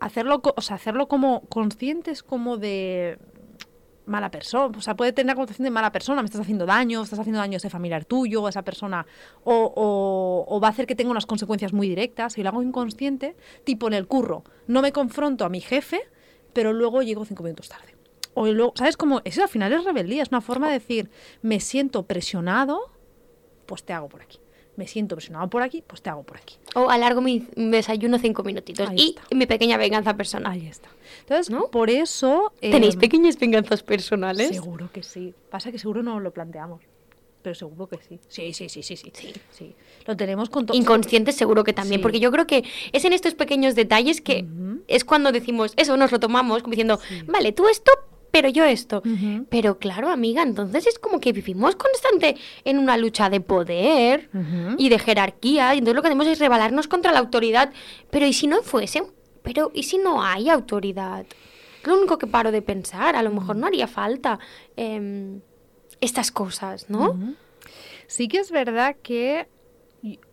[0.00, 3.18] hacerlo, o sea, hacerlo como conscientes como de
[4.06, 7.02] mala persona, o sea, puede tener la connotación de mala persona, me estás haciendo daño,
[7.02, 9.06] estás haciendo daño a ese familiar tuyo, a esa persona,
[9.44, 12.62] o, o- o va a hacer que tenga unas consecuencias muy directas, y lo hago
[12.62, 13.34] inconsciente,
[13.64, 16.02] tipo en el curro, no me confronto a mi jefe,
[16.52, 17.96] pero luego llego cinco minutos tarde.
[18.34, 19.22] O luego, ¿sabes cómo?
[19.24, 21.10] Eso al final es rebeldía, es una forma de decir,
[21.40, 22.90] me siento presionado,
[23.66, 24.38] pues te hago por aquí.
[24.76, 26.56] me siento presionado por aquí, pues te hago por aquí.
[26.74, 28.88] O alargo mi desayuno cinco minutitos.
[28.88, 29.22] Ahí y está.
[29.34, 30.50] mi pequeña venganza personal.
[30.52, 30.88] Ahí está.
[31.20, 31.68] Entonces, ¿No?
[31.70, 32.52] por eso...
[32.60, 34.48] ¿Tenéis em, pequeñas venganzas personales?
[34.48, 35.32] Seguro que sí.
[35.48, 36.80] Pasa que seguro no lo planteamos.
[37.42, 38.18] Pero seguro que sí.
[38.26, 39.12] Sí, sí, sí, sí, sí.
[39.50, 39.74] sí.
[40.06, 40.76] Lo tenemos con todo.
[40.76, 42.02] Inconscientes seguro que también, Sí.
[42.02, 44.44] porque yo creo que es en estos pequeños detalles que
[44.88, 47.92] es cuando decimos, eso nos lo tomamos como diciendo, vale, tú esto,
[48.34, 49.00] pero yo esto.
[49.48, 54.28] Pero claro, amiga, entonces es como que vivimos constante en una lucha de poder
[54.76, 57.72] y de jerarquía, y entonces lo que hacemos es rebelarnos contra la autoridad.
[58.10, 59.04] Pero ¿y si no fuese?
[59.44, 61.24] Pero ¿y si no hay autoridad?
[61.80, 64.40] Es lo único que paro de pensar, a lo mejor no haría falta
[64.74, 65.40] em,
[66.00, 67.16] estas cosas, ¿no?
[68.08, 69.46] Sí que es verdad que,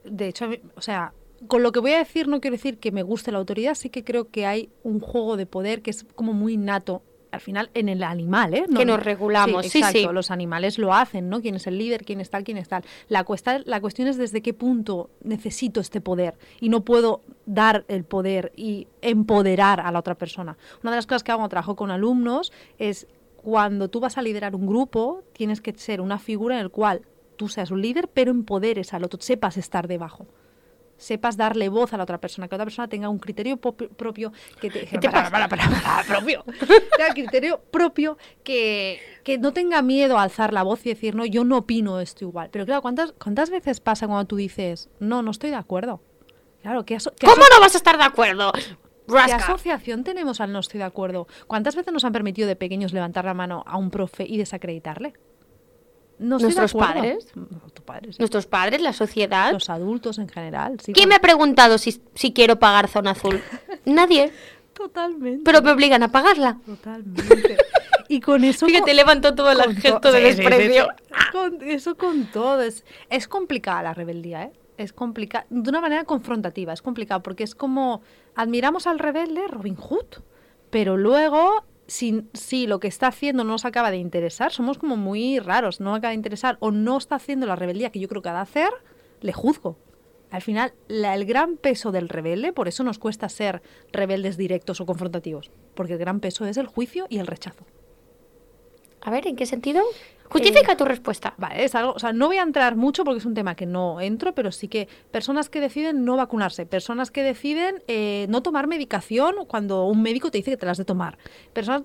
[0.05, 1.13] de hecho, o sea,
[1.47, 3.91] con lo que voy a decir no quiero decir que me guste la autoridad, sí
[3.91, 7.03] que creo que hay un juego de poder que es como muy innato.
[7.31, 8.65] Al final, en el animal, ¿eh?
[8.75, 10.13] Que nos regulamos, sí, exacto, sí.
[10.13, 11.41] Los animales lo hacen, ¿no?
[11.41, 12.03] ¿Quién es el líder?
[12.03, 12.43] ¿Quién es tal?
[12.43, 12.83] ¿Quién es tal?
[13.07, 17.85] La, cuesta- la cuestión es desde qué punto necesito este poder y no puedo dar
[17.87, 20.57] el poder y empoderar a la otra persona.
[20.83, 24.21] Una de las cosas que hago cuando trabajo con alumnos es cuando tú vas a
[24.21, 27.01] liderar un grupo, tienes que ser una figura en el cual
[27.37, 30.27] tú seas un líder, pero empoderes al otro, sepas estar debajo.
[31.01, 34.31] Sepas darle voz a la otra persona, que la otra persona tenga un criterio propio
[34.59, 36.43] que te, ¿Qué te para, para, para, para, propio.
[36.95, 41.25] Tenga criterio propio que, que no tenga miedo a alzar la voz y decir, no,
[41.25, 42.49] yo no opino esto igual.
[42.51, 46.01] Pero claro, ¿cuántas, cuántas veces pasa cuando tú dices, no, no estoy de acuerdo?
[46.61, 48.51] Claro, ¿qué, aso- qué ¿Cómo no vas a estar de acuerdo?
[48.53, 51.27] ¿Qué asociación tenemos al no estoy de acuerdo?
[51.47, 55.13] ¿Cuántas veces nos han permitido de pequeños levantar la mano a un profe y desacreditarle?
[56.21, 57.27] No ¿Nuestros padres?
[57.85, 58.19] Padres.
[58.19, 59.51] Nuestros padres, la sociedad.
[59.51, 60.79] Los adultos en general.
[60.79, 63.41] Sí, ¿Quién me ha preguntado si, si quiero pagar zona azul?
[63.85, 64.31] Nadie.
[64.73, 65.41] Totalmente.
[65.43, 66.57] Pero me obligan a pagarla.
[66.65, 67.57] Totalmente.
[68.07, 68.65] Y con eso...
[68.65, 70.87] Fíjate, levanto todo el gesto to- de sí, desprecio.
[71.31, 72.61] Con- eso con todo.
[72.61, 74.51] Es, es complicada la rebeldía, ¿eh?
[74.77, 75.45] Es complicada.
[75.49, 76.71] De una manera confrontativa.
[76.73, 78.01] Es complicado porque es como...
[78.35, 80.21] Admiramos al rebelde Robin Hood.
[80.69, 85.39] Pero luego, si, lo que está haciendo no nos acaba de interesar, somos como muy
[85.39, 85.79] raros.
[85.81, 88.33] No acaba de interesar o no está haciendo la rebeldía que yo creo que ha
[88.33, 88.69] de hacer,
[89.21, 89.77] le juzgo.
[90.29, 94.79] Al final, la- el gran peso del rebelde, por eso nos cuesta ser rebeldes directos
[94.79, 97.65] o confrontativos, porque el gran peso es el juicio y el rechazo.
[99.01, 99.81] A ver, ¿en qué sentido?
[100.31, 101.33] Justifica tu respuesta.
[101.37, 103.65] Vale, es algo, o sea, no voy a entrar mucho porque es un tema que
[103.65, 108.41] no entro, pero sí que personas que deciden no vacunarse, personas que deciden eh, no
[108.41, 111.17] tomar medicación cuando un médico te dice que te las has de tomar,
[111.53, 111.83] personas,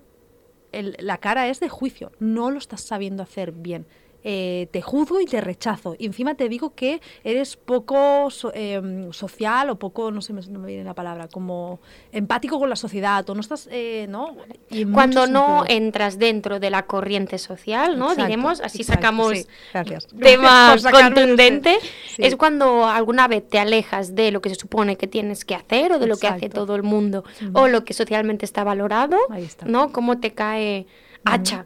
[0.71, 3.85] el- la cara es de juicio, no lo estás sabiendo hacer bien.
[4.29, 5.95] Eh, te juzgo y te rechazo.
[5.97, 10.59] Y encima te digo que eres poco so- em, social o poco, no sé, no
[10.59, 11.79] me viene la palabra, como
[12.11, 14.35] empático con la sociedad o no estás, eh, ¿no?
[14.69, 15.65] Y Cuando no sentidos.
[15.69, 18.07] entras dentro de la corriente social, ¿no?
[18.11, 20.07] Exacto, Diremos, así exacto, sacamos sí, gracias.
[20.21, 21.75] tema Gracias por sacarme contundente.
[21.77, 22.21] ese- sí.
[22.23, 25.93] Es cuando alguna vez te alejas de lo que se supone que tienes que hacer
[25.93, 29.43] o de lo que hace todo el mundo o lo que socialmente está valorado, Ahí
[29.45, 29.65] está.
[29.65, 29.93] ¿no?
[29.93, 30.85] Cómo te cae
[31.33, 31.65] hacha.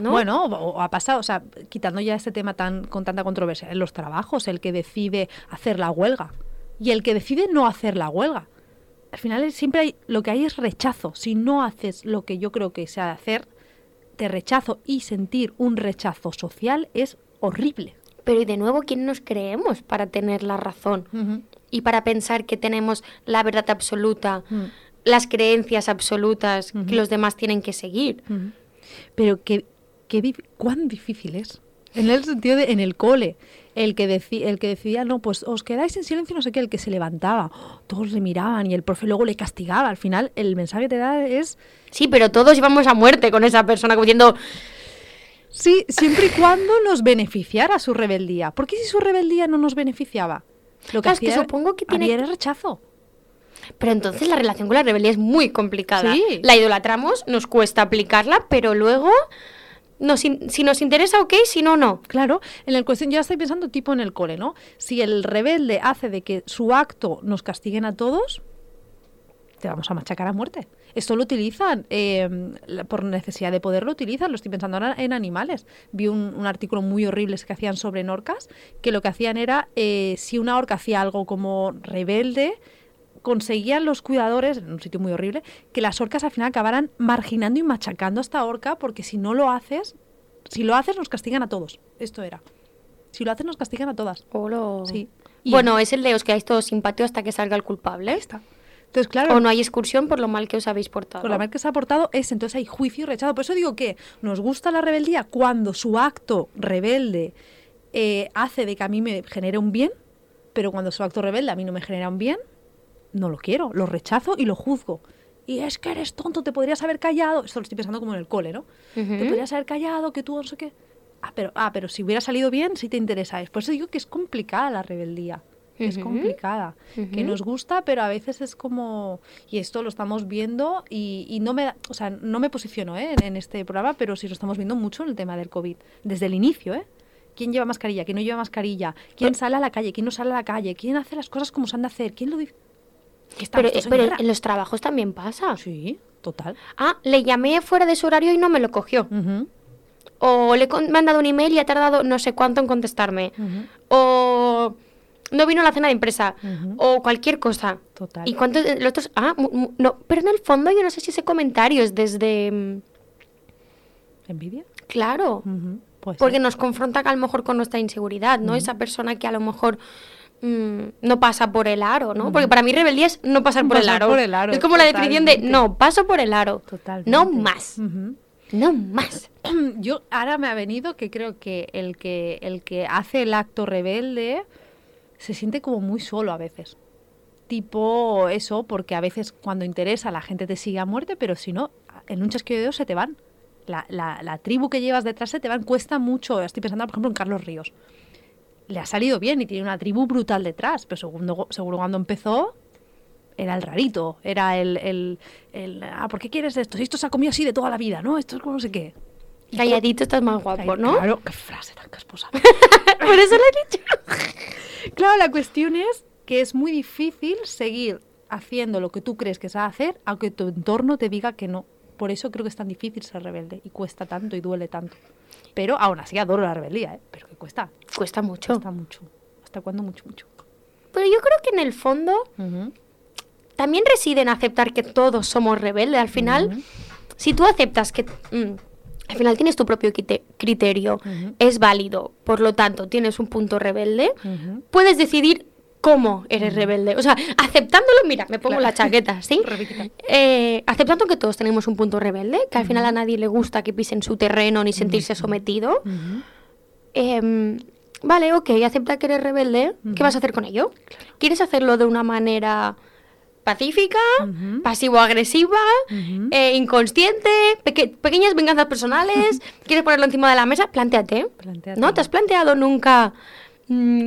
[0.00, 3.70] Bueno, o, o ha pasado, o sea, quitando ya este tema tan con tanta controversia,
[3.70, 6.32] en los trabajos, el que decide hacer la huelga
[6.78, 8.48] y el que decide no hacer la huelga.
[9.12, 11.14] Al final siempre hay, lo que hay es rechazo.
[11.14, 13.48] Si no haces lo que yo creo que se ha de hacer,
[14.16, 17.94] te rechazo y sentir un rechazo social es horrible.
[18.24, 21.44] Pero y de nuevo, ¿quién nos creemos para tener la razón?
[21.70, 24.42] Y para pensar que tenemos la verdad absoluta,
[25.04, 28.24] las creencias absolutas que los demás tienen que seguir.
[29.14, 29.64] Pero qué,
[30.08, 31.60] qué dif- cuán difícil es.
[31.94, 33.36] En el sentido de, en el cole,
[33.76, 34.04] el que,
[34.42, 36.90] el que decía, no, pues os quedáis en silencio, no sé qué, el que se
[36.90, 37.52] levantaba,
[37.86, 39.88] todos le miraban y el profe luego le castigaba.
[39.90, 41.56] Al final, el mensaje que te da es,
[41.92, 44.34] Sí, pero todos íbamos a muerte con esa persona, como diciendo,
[45.48, 48.50] sí, siempre y cuando nos beneficiara su rebeldía.
[48.50, 50.44] ¿Por qué si su rebeldía no nos beneficiaba?
[50.92, 52.80] Lo Claro, es que hacía supongo que tiene- era rechazo.
[53.78, 56.12] Pero entonces la relación con la rebeldía es muy complicada.
[56.12, 56.40] Sí.
[56.42, 59.10] La idolatramos, nos cuesta aplicarla, pero luego,
[59.98, 62.02] nos in- si nos interesa, ok, si no, no.
[62.02, 64.54] Claro, en el cuestión, ya estoy pensando tipo en el cole, ¿no?
[64.76, 68.42] Si el rebelde hace de que su acto nos castiguen a todos,
[69.60, 70.68] te vamos a machacar a muerte.
[70.94, 72.28] Esto lo utilizan, eh,
[72.66, 75.66] la- por necesidad de poder lo utilizan, lo estoy pensando ahora en animales.
[75.90, 78.48] Vi un, un artículo muy horrible que hacían sobre orcas,
[78.82, 82.60] que lo que hacían era, eh, si una orca hacía algo como rebelde,
[83.24, 87.58] conseguían los cuidadores, en un sitio muy horrible, que las orcas al final acabaran marginando
[87.58, 89.96] y machacando a esta orca, porque si no lo haces,
[90.48, 91.80] si lo haces nos castigan a todos.
[91.98, 92.42] Esto era.
[93.12, 94.26] Si lo haces nos castigan a todas.
[94.84, 95.08] Sí.
[95.42, 98.12] Y- Bueno, es el de os quedáis todos sin patio hasta que salga el culpable.
[98.12, 98.42] está.
[98.86, 101.22] Entonces, claro, O no hay excursión por lo mal que os habéis portado.
[101.22, 103.34] con la marca que se ha aportado es, entonces hay juicio y rechazo.
[103.34, 107.34] Por eso digo que nos gusta la rebeldía cuando su acto rebelde
[107.94, 109.90] eh, hace de que a mí me genere un bien,
[110.52, 112.38] pero cuando su acto rebelde a mí no me genera un bien,
[113.14, 115.00] no lo quiero, lo rechazo y lo juzgo.
[115.46, 117.44] Y es que eres tonto, te podrías haber callado.
[117.44, 118.64] Esto lo estoy pensando como en el cole, ¿no?
[118.94, 120.72] Te podrías haber callado, que tú no sé qué.
[121.22, 123.42] Ah pero, ah, pero si hubiera salido bien, sí te interesa.
[123.50, 125.42] Por eso digo que es complicada la rebeldía.
[125.78, 126.76] Es complicada.
[126.94, 129.20] Que nos gusta, pero a veces es como.
[129.50, 133.14] Y esto lo estamos viendo y, y no me o sea, no me posiciono ¿eh?
[133.14, 135.76] en, en este programa, pero sí lo estamos viendo mucho en el tema del COVID.
[136.04, 136.86] Desde el inicio, ¿eh?
[137.34, 138.04] ¿Quién lleva mascarilla?
[138.04, 138.94] ¿Quién no lleva mascarilla?
[139.16, 139.92] ¿Quién sale a la calle?
[139.92, 140.74] ¿Quién no sale a la calle?
[140.76, 142.14] ¿Quién hace las cosas como se han de hacer?
[142.14, 142.54] ¿Quién lo dice?
[143.50, 144.16] Pero, en pero guerra.
[144.18, 145.56] en los trabajos también pasa.
[145.56, 146.56] Sí, total.
[146.76, 149.08] Ah, le llamé fuera de su horario y no me lo cogió.
[150.18, 153.32] O le he mandado un email y ha tardado no sé cuánto en contestarme.
[153.88, 154.74] O
[155.30, 156.36] no vino a la cena de empresa.
[156.76, 157.78] O cualquier cosa.
[157.94, 158.28] Total.
[158.28, 159.10] Y cuántos los otros.
[159.16, 159.34] Ah,
[159.78, 159.96] no.
[160.06, 162.50] Pero en el fondo yo no sé si ese comentario es desde.
[162.52, 162.82] mm,
[164.28, 164.64] ¿Envidia?
[164.86, 165.42] Claro.
[166.00, 168.54] Puede Porque nos confronta a lo mejor con nuestra inseguridad, ¿no?
[168.54, 169.78] Esa persona que a lo mejor
[170.44, 172.30] mm, no pasa por el aro, ¿no?
[172.32, 174.08] Porque para mí rebeldía es no pasar por, el, Pasar aro.
[174.08, 176.60] por el aro, Es como la definición de no, paso por el aro.
[176.68, 177.10] Totalmente.
[177.10, 177.78] No más.
[178.52, 179.30] No más.
[179.78, 183.66] Yo ahora me ha venido que creo que el que el que hace el acto
[183.66, 184.44] rebelde
[185.18, 186.76] se siente como muy solo a veces.
[187.48, 191.52] Tipo eso, porque a veces cuando interesa la gente te sigue a muerte, pero si
[191.52, 191.70] no,
[192.06, 193.16] en un chasquido de dedos se te van.
[193.66, 196.40] La, la- la tribu que llevas detrás se te van, cuesta mucho.
[196.42, 197.72] Estoy pensando, por ejemplo, en Carlos Ríos.
[198.68, 202.54] Le ha salido bien y tiene una tribu brutal detrás, pero seguro, seguro cuando empezó
[203.36, 205.18] era el rarito, era el, el,
[205.52, 206.76] el, ah, ¿por qué quieres esto?
[206.76, 208.16] Si esto se ha comido así de toda la vida, ¿no?
[208.16, 208.94] Esto es como no sé qué.
[209.56, 210.96] Calladito estás más guapo, ¿no?
[210.96, 212.28] Claro, qué frase tan casposa.
[212.32, 213.84] Por eso lo he dicho.
[214.94, 219.48] claro, la cuestión es que es muy difícil seguir haciendo lo que tú crees que
[219.48, 221.66] se va a hacer, aunque tu entorno te diga que no.
[221.96, 224.96] Por eso creo que es tan difícil ser rebelde y cuesta tanto y duele tanto.
[225.54, 227.00] Pero aún así adoro la rebeldía, ¿eh?
[227.10, 228.54] Pero que cuesta, Cuesta mucho.
[228.54, 229.00] cuesta mucho.
[229.44, 230.26] ¿Hasta cuándo mucho, mucho?
[230.92, 232.12] Pero yo creo que en el fondo
[233.56, 236.00] también reside en aceptar que todos somos rebeldes.
[236.00, 236.62] Al final,
[237.16, 238.56] si tú aceptas que mm,
[239.08, 239.92] al final tienes tu propio
[240.36, 241.00] criterio,
[241.38, 244.12] es válido, por lo tanto tienes un punto rebelde,
[244.70, 245.46] puedes decidir
[245.84, 246.96] cómo eres rebelde.
[246.96, 248.62] O sea, aceptándolo, mira, me pongo Claro.
[248.62, 249.42] la chaqueta, ¿sí?
[250.08, 253.62] Eh, aceptando que todos tenemos un punto rebelde, que al final a nadie le gusta
[253.62, 255.82] que pisen su terreno ni sentirse sometido.
[256.94, 257.58] Em,
[258.02, 259.74] vale, ok, acepta que eres rebelde.
[259.94, 260.70] ¿Qué vas a hacer con ello?
[261.18, 262.76] ¿Quieres hacerlo de una manera
[263.44, 263.98] pacífica,
[264.62, 265.58] pasivo-agresiva,
[266.30, 267.28] eh, inconsciente,
[267.62, 269.40] peque- pequeñas venganzas personales?
[269.66, 270.68] ¿Quieres ponerlo encima de la mesa?
[270.68, 271.26] Plantéate.
[271.36, 271.86] Plantéatelo.
[271.86, 273.12] ¿No te has planteado nunca mm,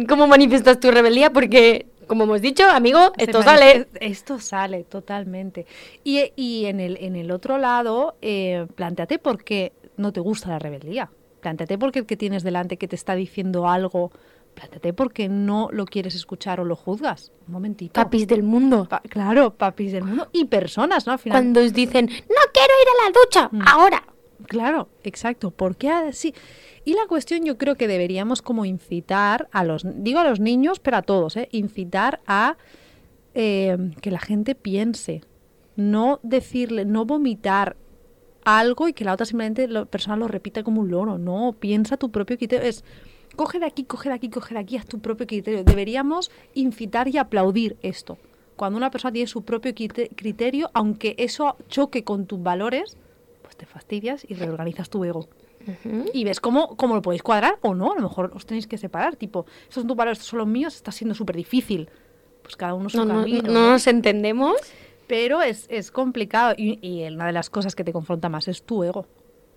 [0.08, 1.32] cómo manifiestas tu rebeldía?
[1.32, 3.88] Porque, como hemos dicho, amigo, esto sale.
[4.00, 5.66] Esto sale, totalmente.
[6.04, 10.50] Y, y en, el, en el otro lado, eh, planteate por qué no te gusta
[10.50, 11.10] la rebeldía.
[11.42, 14.12] Planteate por qué el que tienes delante que te está diciendo algo,
[14.56, 17.32] planteate por qué no lo quieres escuchar o lo juzgas.
[17.48, 17.94] Un momentito.
[17.94, 18.88] Papis del mundo.
[18.90, 20.28] Pa- claro, papis del mundo.
[20.32, 21.14] Y personas, ¿no?
[21.14, 21.38] Al final.
[21.38, 23.62] Cuando os dicen, no quiero ir a la ducha, Mm.
[23.68, 24.04] ahora.
[24.48, 25.52] Claro, exacto.
[25.52, 26.34] ¿Por qué así?
[26.88, 30.80] Y la cuestión yo creo que deberíamos como incitar a los, digo a los niños,
[30.80, 31.50] pero a todos, ¿eh?
[31.52, 32.56] incitar a
[33.34, 35.20] eh, que la gente piense,
[35.76, 37.76] no decirle, no vomitar
[38.46, 41.18] algo y que la otra simplemente la persona lo repita como un loro.
[41.18, 42.66] No, piensa tu propio criterio.
[42.66, 42.86] Es
[43.36, 45.66] coge de aquí, coge de aquí, coge de aquí, haz tu propio criterio.
[45.66, 48.18] Deberíamos incitar y aplaudir esto.
[48.56, 52.96] Cuando una persona tiene su propio crite- criterio, aunque eso choque con tus valores,
[53.42, 55.28] pues te fastidias y reorganizas tu ego.
[56.14, 57.92] Y ves cómo, cómo lo podéis cuadrar o no.
[57.94, 59.16] A lo mejor os tenéis que separar.
[59.16, 61.90] Tipo, estos son tus valores, estos son los míos, está siendo súper difícil.
[62.44, 63.42] Pues cada uno su No, no- camino.
[63.44, 63.72] no ¿no?
[63.72, 64.56] nos entendemos.
[65.08, 68.64] Pero es, es complicado y, y una de las cosas que te confronta más es
[68.64, 69.06] tu ego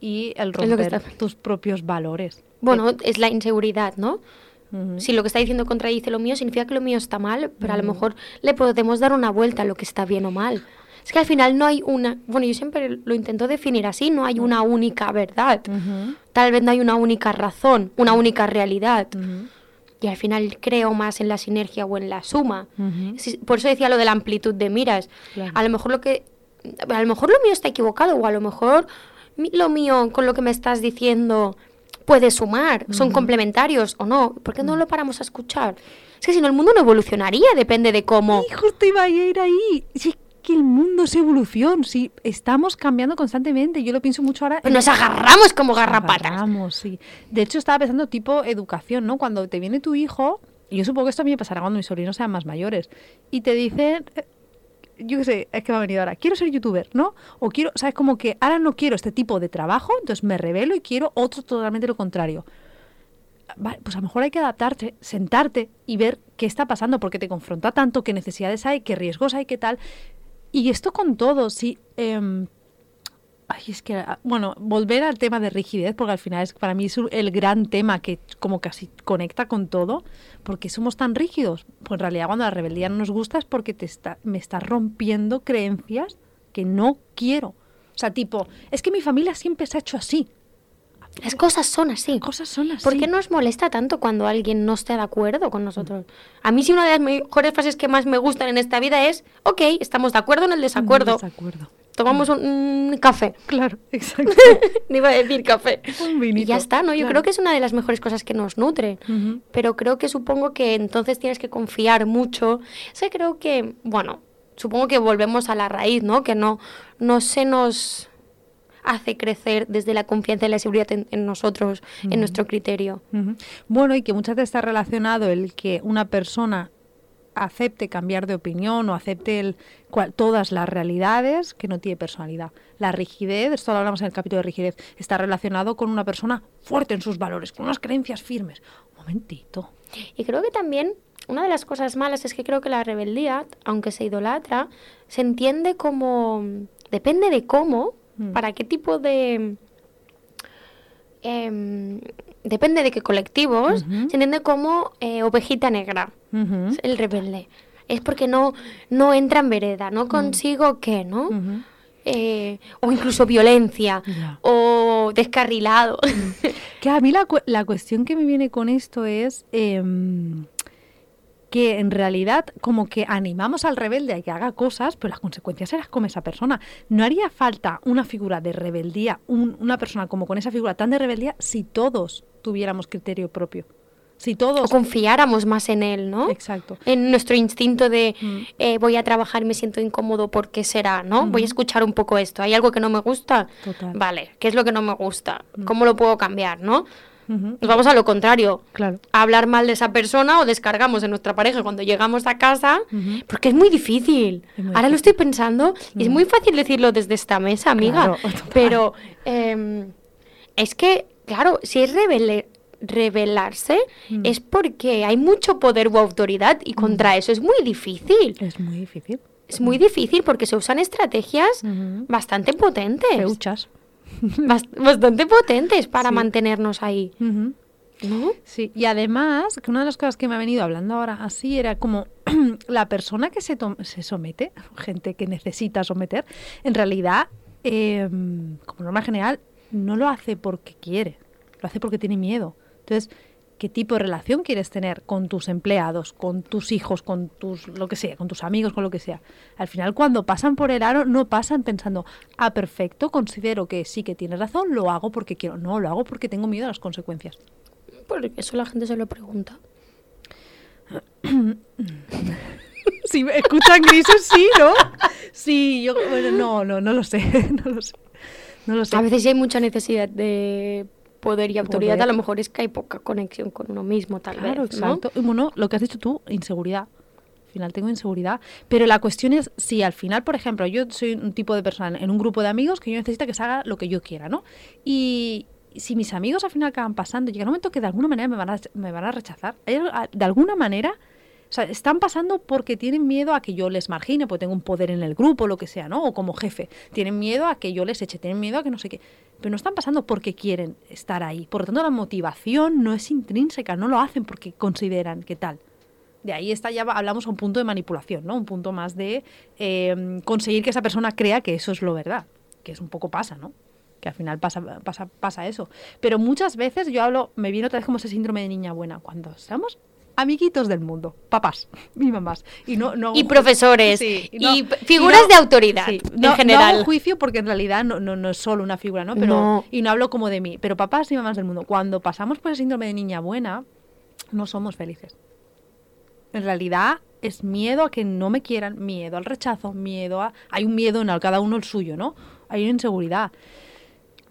[0.01, 2.45] y el romper está- tus propios valores.
[2.61, 4.21] Bueno, es la inseguridad, ¿no?
[4.99, 7.73] Si lo que está diciendo contradice lo mío, significa que lo mío está mal, pero
[7.73, 10.63] a lo mejor le podemos dar una vuelta a lo que está bien o mal.
[11.05, 12.19] Es que al final no hay una...
[12.27, 15.63] Bueno, yo siempre lo intento definir así, no hay una única verdad.
[16.33, 19.09] Tal vez no hay una única razón, una única realidad.
[20.01, 22.67] Y al final creo más en la sinergia o en la suma.
[23.17, 25.09] Sí, Por eso decía lo de la amplitud de miras.
[25.35, 25.53] Claro.
[25.55, 26.25] A lo mejor lo que
[26.89, 28.87] a lo mejor lo mío está equivocado o a lo mejor
[29.37, 31.57] lo mío con lo que me estás diciendo
[32.05, 34.35] puede sumar, son complementarios o no.
[34.43, 35.77] ¿Por qué no lo paramos a escuchar?
[36.19, 38.45] Es que si no el mundo no evolucionaría, depende de cómo.
[38.51, 39.85] Y justo iba a ir ahí.
[39.95, 40.09] Es
[40.41, 43.83] que el mundo es evolución, si estamos cambiando constantemente.
[43.83, 44.61] Yo lo pienso mucho ahora.
[44.61, 46.27] Pues nos agarramos como garrapatas.
[46.27, 46.99] Agarramos, sí.
[47.31, 49.19] De hecho, estaba pensando tipo educación, ¿no?
[49.19, 51.79] Cuando te viene tu hijo, y yo supongo que esto a mí me pasará cuando
[51.79, 52.91] mis sobrinos sean más mayores,
[53.31, 54.25] y te dicen, eh,
[54.99, 57.15] yo qué sé, es que me ha venido ahora, quiero ser youtuber, ¿no?
[57.39, 57.95] O quiero, ¿sabes?
[57.95, 61.43] Como que ahora no quiero este tipo de trabajo, entonces me revelo y quiero otro
[61.43, 62.45] totalmente lo contrario.
[63.57, 67.19] vale, pues a lo mejor hay que adaptarte, sentarte y ver qué está pasando, porque
[67.19, 69.79] te confronta tanto, qué necesidades hay, qué riesgos hay, qué tal.
[70.53, 71.79] Y esto con todo, sí.
[71.97, 72.47] em,
[73.49, 76.75] ay, es que, ah, bueno, volver al tema de rigidez, porque al final es para
[76.75, 80.05] mí es el gran tema que como casi conecta con todo,
[80.43, 81.67] porque somos tan rígidos.
[81.83, 84.61] Pues en realidad cuando la rebeldía no nos gusta es porque te está, me está
[84.61, 86.19] rompiendo creencias
[86.53, 87.49] que no quiero.
[87.49, 90.29] O sea, tipo, es que mi familia siempre se ha hecho así.
[91.23, 92.13] Las cosas son así.
[92.13, 92.83] Las cosas son así.
[92.85, 96.07] ¿Por qué nos molesta tanto cuando alguien no esté de acuerdo con nosotros?
[96.43, 99.07] A mí sí una de las mejores frases que más me gustan en esta vida
[99.09, 101.69] es, ok, estamos de acuerdo en el desacuerdo, Desacuerdo.
[101.97, 103.35] tomamos un, café.
[103.47, 104.33] Claro, exacto.
[104.89, 105.83] Ni iba a decir café.
[106.03, 106.49] Un Y vinito.
[106.49, 106.95] ya está, ¿no?
[106.95, 107.09] Yo Claro.
[107.11, 108.99] creo que es una de las mejores cosas que nos nutren.
[109.53, 112.61] Pero creo que supongo que entonces tienes que confiar mucho.
[112.95, 114.21] Es que creo que, bueno,
[114.57, 116.23] supongo que volvemos a la raíz, ¿no?
[116.23, 116.59] Que no,
[116.99, 118.10] no se nos
[118.83, 123.03] hace crecer desde la confianza y la seguridad en, en nosotros, en nuestro criterio.
[123.69, 126.71] Bueno, y que muchas veces está relacionado el que una persona
[127.35, 129.57] acepte cambiar de opinión o acepte el,
[129.91, 132.53] cual- todas las realidades que no tiene personalidad.
[132.79, 136.43] La rigidez, esto lo hablamos en el capítulo de rigidez, está relacionado con una persona
[136.63, 138.63] fuerte en sus valores, con unas creencias firmes.
[138.93, 139.71] Un momentito.
[140.17, 140.95] Y creo que también
[141.29, 144.69] una de las cosas malas es que creo que la rebeldía, aunque se idolatra,
[145.07, 146.45] se entiende como,
[146.91, 148.33] depende de cómo, Mm.
[148.33, 149.57] para qué tipo de...
[151.23, 152.01] em,
[152.45, 156.11] depende de qué colectivos, se entiende como eh, ovejita negra,
[156.83, 157.49] el rebelde.
[157.89, 158.55] Es porque no,
[158.89, 161.29] no entra en vereda, no consigo qué, ¿no?
[162.05, 164.03] Eh, o incluso violencia,
[164.43, 165.99] o descarrilado.
[166.81, 170.47] Que a mí la, cu- la cuestión que me viene con esto es em,
[171.51, 175.71] que en realidad como que animamos al rebelde a que haga cosas, pero las consecuencias
[175.71, 176.61] se las come esa persona.
[176.89, 180.91] No haría falta una figura de rebeldía, un- una persona como con esa figura tan
[180.91, 183.67] de rebeldía, si todos tuviéramos criterio propio.
[184.17, 184.71] Si o todos...
[184.71, 186.29] confiáramos más en él, ¿no?
[186.31, 186.77] Exacto.
[186.85, 188.39] en nuestro instinto de Mm.
[188.59, 191.03] eh, voy a trabajar y me siento incómodo, ¿por qué será?
[191.03, 191.27] ¿no?
[191.27, 192.43] Voy a escuchar un poco esto.
[192.43, 193.49] ¿Hay algo que no me gusta?
[193.65, 193.93] Total.
[193.95, 195.45] Vale, ¿qué es lo que no me gusta?
[195.65, 196.61] ¿Cómo lo puedo cambiar?
[196.61, 196.85] ¿no?
[197.31, 198.63] Nos vamos a lo contrario.
[198.73, 198.99] Claro.
[199.13, 202.81] A hablar mal de esa persona o descargamos en nuestra pareja cuando llegamos a casa,
[203.29, 204.43] porque es muy difícil.
[204.57, 208.17] Es muy Ahora lo estoy pensando y es muy fácil decirlo desde esta mesa, amiga.
[208.17, 208.17] Claro,
[208.53, 208.93] pero
[209.25, 209.93] em,
[210.57, 212.47] es que, claro, si es rebele-
[212.83, 214.21] rebelarse, Mm.
[214.25, 218.37] es porque hay mucho poder u autoridad y contra eso es muy difícil.
[218.41, 219.21] Es muy difícil.
[219.49, 221.63] Es muy difícil porque se usan estrategias
[222.09, 223.11] bastante potentes.
[223.17, 223.69] Feuchas.
[224.23, 226.15] bas- bastante potentes para Sí.
[226.15, 227.13] mantenernos ahí.
[227.19, 228.31] ¿No?
[228.45, 231.59] Sí, y además, que una de las cosas que me ha venido hablando ahora así
[231.59, 232.07] era como
[232.69, 236.25] la persona que se, se somete, gente que necesita someter,
[236.65, 237.29] en realidad,
[237.63, 238.09] eh,
[238.65, 239.39] como norma general,
[239.71, 241.19] no lo hace porque quiere,
[241.61, 242.57] lo hace porque tiene miedo.
[242.81, 243.11] Entonces,
[243.61, 247.89] ¿qué tipo de relación quieres tener con tus empleados, con tus hijos, con tus, lo
[247.89, 249.21] que sea, con tus amigos, con lo que sea?
[249.59, 252.07] Al final, cuando pasan por el aro, no pasan pensando,
[252.39, 255.59] ah, perfecto, considero que sí que tienes razón, lo hago porque quiero.
[255.59, 257.37] No, lo hago porque tengo miedo a las consecuencias.
[258.09, 259.61] Porque eso la gente se lo pregunta.
[263.05, 264.73] Si me escuchan grises, sí, ¿no?
[265.33, 267.21] Sí, yo, bueno, no, no, no lo sé,
[267.65, 267.95] no lo sé.
[268.67, 268.97] No lo sé.
[268.97, 270.87] A veces sí hay mucha necesidad de
[271.21, 272.03] poder y autoridad, Poder.
[272.03, 274.81] a lo mejor es que hay poca conexión con uno mismo, tal Claro, vez.
[274.81, 274.95] ¿no?
[274.95, 275.13] exacto.
[275.19, 276.89] Y bueno, lo que has dicho tú, inseguridad.
[277.47, 278.41] Al final tengo inseguridad.
[278.69, 281.99] Pero la cuestión es si al final, por ejemplo, yo soy un tipo de persona
[281.99, 284.29] en un grupo de amigos que yo necesito que se haga lo que yo quiera,
[284.29, 284.45] ¿no?
[284.85, 288.29] Y si mis amigos al final acaban pasando, llega un momento que de alguna manera
[288.29, 289.57] me van a, me van a rechazar.
[289.67, 290.93] Hay algo- a- De alguna manera,
[291.51, 294.61] o sea, están pasando porque tienen miedo a que yo les margine, porque tengo un
[294.61, 296.05] poder en el grupo, lo que sea, ¿no?
[296.05, 296.69] O como jefe.
[296.93, 299.01] Tienen miedo a que yo les eche, tienen miedo a que no sé qué.
[299.41, 301.49] Pero no están pasando porque quieren estar ahí.
[301.51, 305.59] Por lo tanto, la motivación no es intrínseca, no lo hacen porque consideran que tal.
[306.23, 308.37] De ahí está ya hablamos a un punto de manipulación, ¿no?
[308.37, 309.25] Un punto más de
[309.59, 312.27] eh, conseguir que esa persona crea que eso es lo verdad,
[312.63, 313.53] que es un poco pasa, ¿no?
[314.01, 315.69] Que al final pasa, pasa, pasa eso.
[315.99, 319.01] Pero muchas veces yo hablo, me viene otra vez como ese síndrome de niña buena,
[319.01, 319.79] cuando somos
[320.21, 321.69] amiguitos del mundo, papás
[321.99, 322.45] y mamás.
[322.67, 326.31] Y, no, no Y profesores, Sí, y no- figuras no- de autoridad, sí, en no,
[326.31, 326.75] no general.
[326.77, 329.15] hago juicio porque en realidad no, no, no es solo una figura, ¿no?
[329.15, 329.65] Pero, No.
[329.71, 332.51] Y no hablo como de mí, pero papás y mamás del mundo, cuando pasamos por
[332.53, 333.65] el síndrome de niña buena,
[334.33, 335.17] no somos felices.
[336.33, 340.33] En realidad es miedo a que no me quieran, miedo al rechazo, miedo a...
[340.51, 342.15] Hay un miedo en el- cada uno el suyo, ¿no?
[342.49, 343.33] Hay una inseguridad.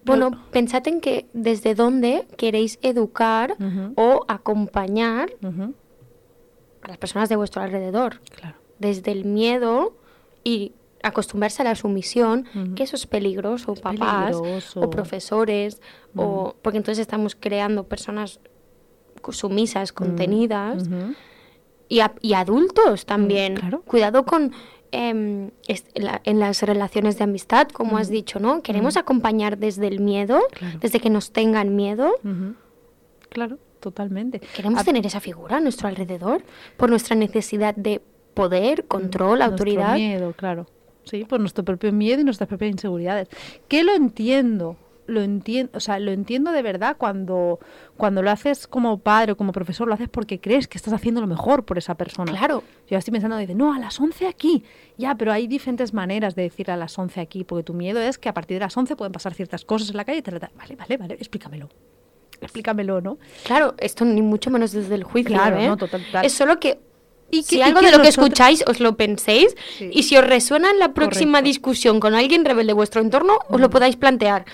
[0.02, 3.54] Bueno, pensad en que desde dónde queréis educar
[3.96, 5.30] o acompañar
[6.82, 8.20] a las personas de vuestro alrededor.
[8.34, 8.56] Claro.
[8.78, 9.96] Desde el miedo
[10.44, 10.72] y
[11.02, 14.80] acostumbrarse a la sumisión, que eso es peligroso, Es papás peligroso.
[14.80, 15.80] o profesores,
[16.14, 18.40] o porque entonces estamos creando personas
[19.30, 20.88] sumisas, contenidas.
[21.88, 23.56] Y, a- y adultos también.
[23.56, 23.82] claro.
[23.82, 24.52] Cuidado con
[24.92, 25.50] em,
[25.94, 28.60] la- en las relaciones de amistad, como has dicho, ¿no?
[28.62, 30.78] Queremos acompañar desde el miedo, Claro.
[30.80, 32.10] desde que nos tengan miedo.
[33.28, 34.40] Claro, totalmente.
[34.54, 36.42] Queremos A- tener esa figura a nuestro alrededor
[36.76, 38.00] por nuestra necesidad de
[38.34, 39.94] poder, control, Nuestro autoridad.
[39.96, 40.66] miedo, claro.
[41.04, 43.28] Sí, por nuestro propio miedo y nuestras propias inseguridades.
[43.68, 44.76] Que lo entiendo,
[45.06, 47.58] lo entiendo, o sea, lo entiendo de verdad cuando,
[47.96, 51.20] cuando lo haces como padre o como profesor, lo haces porque crees que estás haciendo
[51.20, 52.30] lo mejor por esa persona.
[52.30, 52.62] Claro.
[52.88, 54.62] Yo estoy pensando, dice, no, a las 11 aquí.
[54.98, 58.18] Ya, pero hay diferentes maneras de decir a las 11 aquí, porque tu miedo es
[58.18, 60.38] que a partir de las 11 pueden pasar ciertas cosas en la calle y tal.
[60.38, 61.68] Vale, vale, vale, explícamelo.
[62.40, 63.18] Explícamelo, ¿no?
[63.44, 65.34] Claro, esto ni mucho menos desde el juicio.
[65.34, 65.68] Claro, ¿eh?
[65.68, 66.24] no, total, total.
[66.24, 66.78] Es solo que
[67.30, 69.90] Y si y algo que de lo que escucháis os lo penséis Sí.
[69.92, 71.48] y si os resuena en la próxima Correcto.
[71.48, 74.44] discusión con alguien rebelde de vuestro entorno, os lo podáis plantear.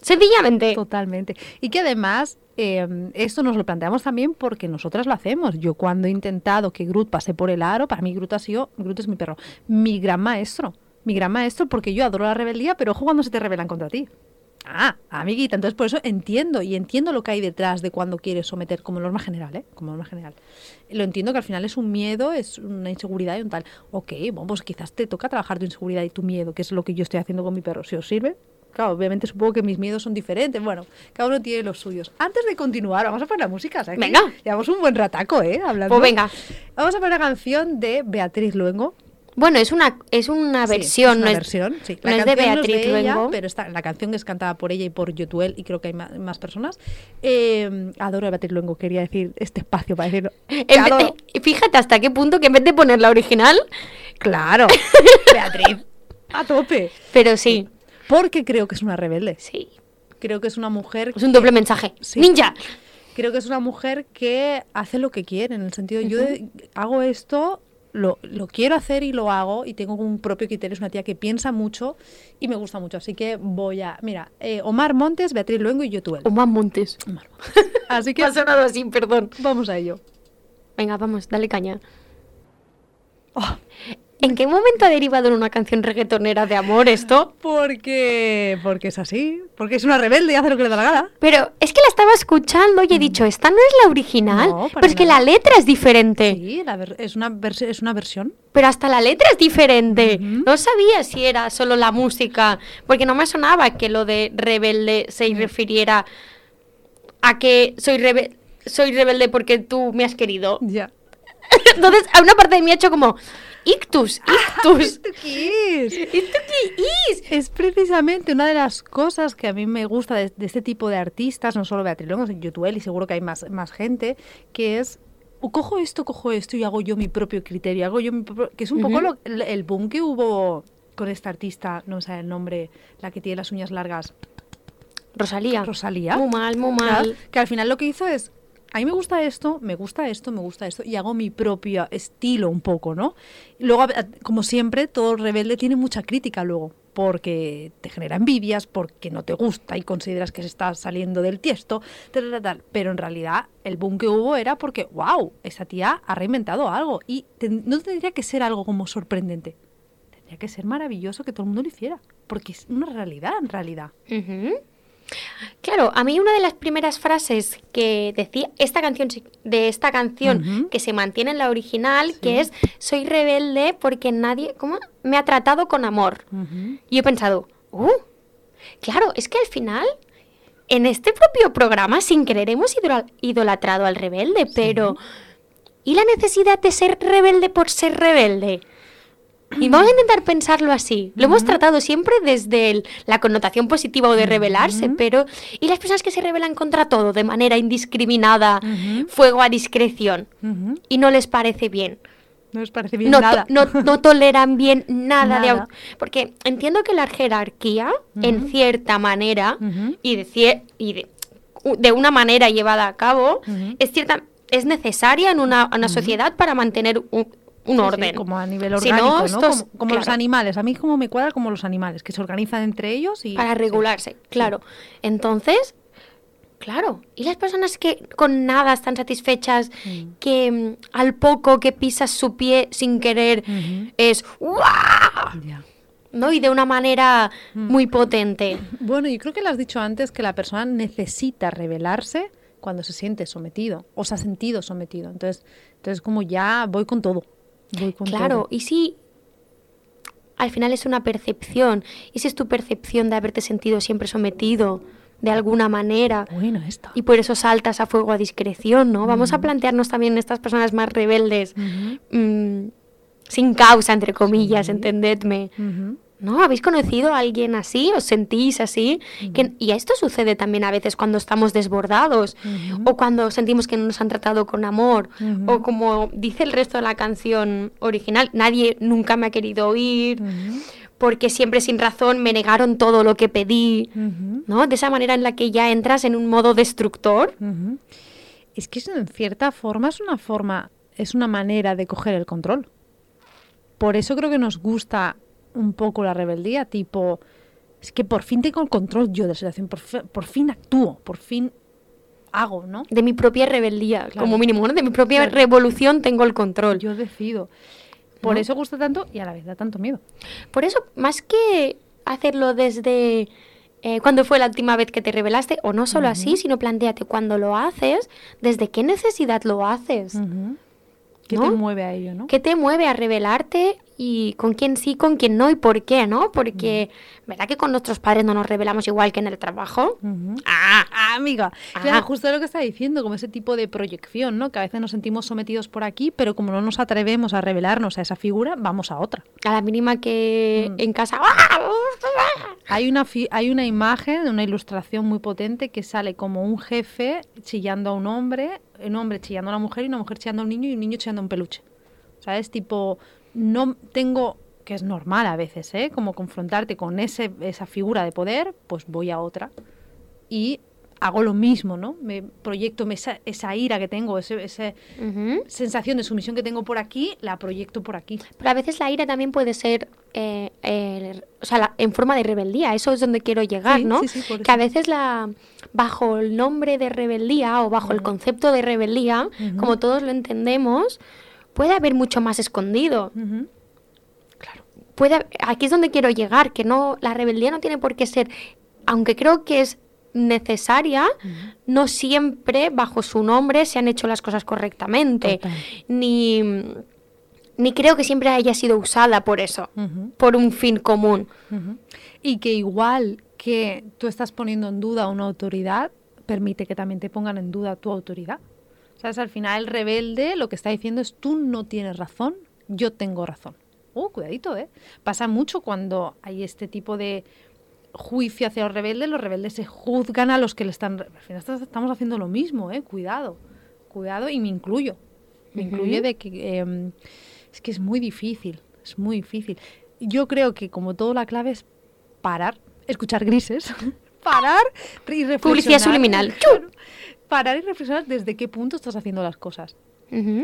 [0.00, 0.74] Sencillamente.
[0.74, 1.36] Totalmente.
[1.60, 5.58] Y que además eh, esto nos lo planteamos también porque nosotras lo hacemos.
[5.58, 8.70] Yo cuando he intentado que Groot pase por el aro, para mí Groot ha sido,
[8.78, 9.36] Groot es mi perro,
[9.68, 10.74] mi gran maestro.
[11.04, 13.88] Mi gran maestro porque yo adoro la rebeldía, pero ojo cuando se te rebelan contra
[13.88, 14.08] ti.
[14.64, 18.46] Ah, amiguita, entonces por eso entiendo y entiendo lo que hay detrás de cuando quieres
[18.46, 19.64] someter como norma general, ¿eh?
[19.74, 20.34] Como norma general.
[20.90, 23.64] Lo entiendo que al final es un miedo, es una inseguridad y un tal.
[23.90, 26.84] Ok, bueno, pues quizás te toca trabajar tu inseguridad y tu miedo, que es lo
[26.84, 27.82] que yo estoy haciendo con mi perro.
[27.82, 28.36] Si os sirve,
[28.72, 30.62] claro, obviamente supongo que mis miedos son diferentes.
[30.62, 32.12] Bueno, cada uno tiene los suyos.
[32.18, 33.82] Antes de continuar, vamos a poner la música.
[33.82, 33.98] ¿sabes?
[33.98, 34.20] Venga.
[34.44, 35.60] Llevamos un buen rataco, ¿eh?
[35.64, 35.94] Hablando.
[35.94, 36.30] Pues venga.
[36.76, 38.94] Vamos a poner la canción de Beatriz Luengo.
[39.34, 41.98] Bueno, es una, es una Sí, versión, es una no es, versión, sí.
[42.04, 43.30] no es de Beatriz ella, Luengo.
[43.30, 45.94] pero está, la canción es cantada por ella y por Yotuel y creo que hay
[45.94, 46.78] ma- más, personas.
[47.22, 50.30] Eh, adoro a Beatriz Luengo, quería decir este espacio para decirlo.
[51.32, 53.58] Que fíjate hasta qué punto que en vez de poner la original,
[54.18, 54.66] Claro,
[55.32, 55.78] Beatriz,
[56.32, 56.90] a tope.
[57.12, 57.68] pero sí,
[58.08, 59.36] Porque creo que es una rebelde.
[59.38, 59.68] sí.
[60.18, 61.12] Creo que es una mujer.
[61.16, 61.94] Es un doble mensaje.
[62.00, 62.20] Sí.
[62.20, 62.54] Ninja.
[63.16, 66.20] Creo que es una mujer que hace lo que quiere, en el sentido, yo
[66.76, 67.60] hago esto,
[67.92, 71.02] lo, lo quiero hacer y lo hago, y tengo un propio criterio, es una tía
[71.02, 71.96] que piensa mucho
[72.40, 72.96] y me gusta mucho.
[72.96, 73.98] Así que voy a.
[74.02, 76.22] Mira, eh, Omar Montes, Beatriz Luengo y Yotuel.
[76.24, 76.98] Omar Montes.
[77.06, 77.52] Omar Montes.
[77.88, 79.30] Así que ha sonado así, perdón.
[79.40, 80.00] vamos a ello.
[80.76, 81.78] Venga, vamos, dale caña.
[83.34, 83.56] Oh,
[84.22, 87.34] ¿En qué momento ha derivado en una canción reggaetonera de amor esto?
[87.42, 90.82] porque, porque es así, porque es una rebelde y hace lo que le da la
[90.84, 91.10] gana.
[91.18, 94.56] Pero es que la estaba escuchando y he dicho, esta no es la original, No,
[94.68, 96.34] para pero es que la letra es diferente.
[96.36, 98.32] Sí, la ver- es, una es una versión.
[98.52, 100.18] Pero hasta la letra es diferente.
[100.20, 105.06] No sabía si era solo la música, porque no me sonaba que lo de rebelde
[105.08, 106.06] se refiriera
[107.22, 110.58] a que soy, rebe- soy rebelde porque tú me has querido.
[110.60, 110.90] Ya.
[111.74, 113.16] Entonces, a una parte de mí ha hecho como,
[113.64, 114.80] ictus, ictus.
[114.80, 115.92] ¿Esto qué es?
[115.94, 117.22] ¿Esto qué es?
[117.30, 120.88] Es precisamente una de las cosas que a mí me gusta de, de este tipo
[120.88, 124.16] de artistas, no solo Beatriz Luengo, sino Yotuel y seguro que hay más, más gente,
[124.52, 124.98] que es
[125.40, 128.50] o cojo esto, cojo esto y hago yo mi propio criterio, hago yo mi propio-
[128.56, 130.62] que es un poco lo- el, el boom que hubo
[130.94, 134.14] con esta artista, no sale el nombre, la que tiene las uñas largas,
[135.14, 135.64] Rosalía.
[135.64, 136.16] Rosalía.
[136.16, 137.16] Muy mal, muy Claro, mal.
[137.30, 138.30] que al final lo que hizo es,
[138.72, 141.88] a mí me gusta esto, me gusta esto, me gusta esto, y hago mi propio
[141.90, 143.14] estilo un poco, ¿no?
[143.58, 143.86] Luego,
[144.22, 149.32] como siempre, todo rebelde tiene mucha crítica luego, porque te genera envidias, porque no te
[149.34, 153.76] gusta y consideras que se está saliendo del tiesto, tal, tal, pero en realidad el
[153.76, 158.12] boom que hubo era porque, wow, esa tía ha reinventado algo, y ten- no tendría
[158.12, 159.56] que ser algo como sorprendente,
[160.10, 163.48] tendría que ser maravilloso que todo el mundo lo hiciera, porque es una realidad en
[163.48, 163.90] realidad.
[164.10, 164.56] Ujú.
[165.60, 169.08] Claro, a mí una de las primeras frases que decía esta canción
[169.44, 172.18] de esta canción que se mantiene en la original, Sí.
[172.20, 174.78] que es soy rebelde porque nadie, ¿cómo?
[175.02, 176.24] Me ha tratado con amor.
[176.90, 177.88] Y he pensado, uh,
[178.80, 179.86] claro, es que al final
[180.68, 184.96] en este propio programa sin querer hemos idol- idolatrado al rebelde, pero
[185.84, 188.60] ¿y la necesidad de ser rebelde por ser rebelde?
[189.60, 191.12] Y vamos a intentar pensarlo así.
[191.16, 195.26] Lo hemos tratado siempre desde el- la connotación positiva o de rebelarse, pero
[195.60, 198.60] ¿y las personas que se rebelan contra todo de manera indiscriminada,
[199.08, 200.26] fuego a discreción,
[200.88, 201.98] y no les parece bien?
[202.52, 203.46] No les parece bien no, to- nada.
[203.48, 205.66] no, no toleran bien nada, de Nada.
[205.68, 207.90] au- Porque entiendo que la jerarquía,
[208.20, 209.56] en cierta manera,
[210.02, 211.06] y, de, cier- y de,
[211.78, 213.40] de una manera llevada a cabo,
[213.78, 217.26] es, cierta, es necesaria en una, una sociedad para mantener un,
[217.64, 218.14] un Sí, sí, orden.
[218.14, 219.24] como a nivel orgánico, no, ¿no?
[219.24, 220.56] estos- como como los animales.
[220.56, 223.34] A mí como me cuadra como los animales, que se organizan entre ellos y...
[223.36, 224.60] para regularse, claro.
[225.02, 225.74] Entonces,
[226.58, 230.02] claro, y las personas que con nada están satisfechas, Mm.
[230.20, 233.44] que mm, al poco que pisas su pie sin querer
[233.96, 234.24] es.
[235.44, 235.62] Ya.
[236.12, 236.30] ¿no?
[236.32, 237.68] Y de una manera Mm.
[237.68, 238.58] muy potente.
[238.80, 242.92] Bueno, yo creo que lo has dicho antes, que la persona necesita revelarse cuando se
[242.92, 245.10] siente sometido o se ha sentido sometido.
[245.10, 245.44] Entonces,
[245.76, 247.22] entonces como ya voy con todo.
[247.80, 248.48] Voy con Claro, todo.
[248.50, 248.96] y si
[250.36, 254.82] al final es una percepción, y si es tu percepción de haberte sentido siempre sometido
[255.20, 256.60] de alguna manera, Bueno,
[256.94, 259.06] y por eso saltas a fuego a discreción, ¿no?
[259.06, 261.54] Vamos a plantearnos también estas personas más rebeldes,
[262.10, 262.64] mm,
[263.28, 264.72] sin causa, entre comillas, Sí.
[264.72, 265.50] entendedme.
[266.22, 266.42] ¿No?
[266.42, 267.90] ¿Habéis conocido a alguien así?
[267.96, 269.00] ¿Os sentís así?
[269.34, 272.36] Que- y esto sucede también a veces cuando estamos desbordados
[272.84, 275.08] o cuando sentimos que no nos han tratado con amor
[275.46, 280.22] o como dice el resto de la canción original, nadie nunca me ha querido oír
[280.96, 283.90] porque siempre sin razón me negaron todo lo que pedí,
[284.46, 284.68] ¿no?
[284.68, 287.34] De esa manera en la que ya entras en un modo destructor.
[288.54, 292.26] Es que eso, en cierta forma es una forma, es una manera de coger el
[292.26, 292.68] control.
[293.78, 295.16] Por eso creo que nos gusta
[295.54, 297.20] un poco la rebeldía, tipo,
[297.80, 300.50] es que por fin tengo el control yo de la situación, por, fi- por fin
[300.50, 301.52] actúo, por fin
[302.32, 302.84] hago, ¿no?
[302.90, 304.20] De mi propia rebeldía, Claro.
[304.20, 304.72] como mínimo, ¿no?
[304.72, 305.34] De mi propia Claro.
[305.34, 306.78] revolución tengo el control.
[306.78, 307.48] Yo decido.
[308.22, 308.40] Por ¿No?
[308.40, 310.00] eso gusta tanto y a la vez da tanto miedo.
[310.50, 313.28] Por eso, más que hacerlo desde
[313.82, 317.04] eh, cuándo fue la última vez que te revelaste, o no solo así, sino planteate
[317.04, 318.08] cuando lo haces,
[318.40, 320.14] desde qué necesidad lo haces.
[320.14, 320.56] Ujú.
[321.26, 321.50] ¿Qué ¿No?
[321.50, 322.26] te mueve a ello, no?
[322.28, 326.08] ¿Qué te mueve a revelarte y con quién sí, con quién no y por qué,
[326.08, 326.32] no?
[326.32, 326.90] Porque,
[327.26, 329.98] ¿verdad que con nuestros padres no nos revelamos igual que en el trabajo?
[330.02, 330.34] Ujú.
[330.44, 331.52] Ah, Ah, amiga.
[331.74, 331.80] Ah.
[331.80, 334.50] Claro, justo lo que está diciendo, como ese tipo de proyección, ¿no?
[334.50, 337.98] Que a veces nos sentimos sometidos por aquí, pero como no nos atrevemos a revelarnos
[337.98, 339.22] a esa figura, vamos a otra.
[339.44, 340.80] a la mínima que Mm.
[340.80, 341.18] en casa...
[341.20, 341.58] ¡ah!
[342.68, 347.90] Hay una, hay una imagen, una ilustración muy potente que sale como un jefe chillando
[347.90, 350.48] a un hombre, un hombre chillando a una mujer y una mujer chillando a un
[350.48, 351.62] niño y un niño chillando a un peluche.
[352.20, 352.50] ¿Sabes?
[352.50, 352.98] Tipo,
[353.34, 355.90] no tengo, que es normal a veces, ¿eh?
[355.94, 359.50] Como confrontarte con ese, esa figura de poder, pues voy a otra
[360.28, 360.60] y
[361.00, 361.96] hago lo mismo, ¿no?
[362.00, 365.42] Me proyecto esa, esa ira que tengo, ese, esa Ujú.
[365.48, 368.20] sensación de sumisión que tengo por aquí, la proyecto por aquí.
[368.38, 370.50] Pero a veces la ira también puede ser, eh,
[371.40, 372.72] o sea, la- en forma de rebeldía.
[372.74, 373.98] Eso es donde quiero llegar, Sí, ¿no?
[373.98, 375.28] sí, sí, que a veces la,
[375.72, 379.28] bajo el nombre de rebeldía o bajo el concepto de rebeldía,
[379.58, 381.00] como todos lo entendemos,
[381.52, 383.12] puede haber mucho más escondido.
[383.14, 383.48] Ujú.
[384.94, 388.28] Puede, aquí es donde quiero llegar, que no, la rebeldía no tiene por qué ser,
[388.84, 389.78] aunque creo que es
[390.12, 391.06] necesaria,
[391.66, 395.38] no siempre bajo su nombre se han hecho las cosas correctamente.
[395.38, 395.52] Total.
[395.88, 396.42] Ni,
[397.56, 399.70] ni creo que siempre haya sido usada por eso,
[400.18, 401.28] por un fin común.
[402.22, 405.90] Y que igual que tú estás poniendo en duda una autoridad,
[406.26, 408.38] permite que también te pongan en duda tu autoridad.
[409.02, 409.18] ¿Sabes?
[409.18, 412.36] Al final el rebelde lo que está diciendo es tú no tienes razón,
[412.68, 413.56] yo tengo razón.
[413.94, 414.68] Uh, cuidadito, ¿eh?
[415.02, 417.24] Pasa mucho cuando hay este tipo de
[417.92, 421.00] juicio hacia los rebeldes, los rebeldes se juzgan a los que le están...
[421.00, 422.82] Al final estamos haciendo lo mismo, ¿eh?
[422.82, 423.36] Cuidado,
[423.88, 424.96] cuidado y me incluyo.
[425.52, 425.74] Me Ujú.
[425.74, 426.58] incluye de que...
[426.58, 426.92] em,
[427.52, 429.58] es que es muy difícil, es muy difícil.
[430.00, 431.66] Yo creo que como todo la clave es
[432.22, 433.74] parar, escuchar grises,
[434.22, 434.62] parar
[435.08, 435.40] y reflexionar.
[435.40, 436.34] Publicidad subliminal.
[437.32, 439.74] Parar y reflexionar desde qué punto estás haciendo las cosas.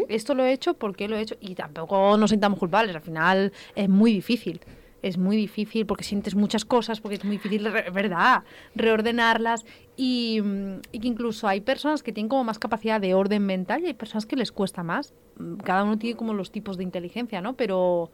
[0.08, 1.36] Esto lo he hecho, ¿por qué lo he hecho?
[1.38, 4.62] Y tampoco nos sintamos culpables, al final es muy difícil.
[5.02, 8.42] Es muy difícil porque sientes muchas cosas, porque es muy difícil, ¿verdad?
[8.74, 9.66] Reordenarlas
[9.98, 13.82] y, mm, y que incluso hay personas que tienen como más capacidad de orden mental
[13.82, 15.12] y hay personas que les cuesta más.
[15.38, 17.52] Mm, Cada uno tiene como los tipos de inteligencia, ¿no?
[17.54, 18.10] Pero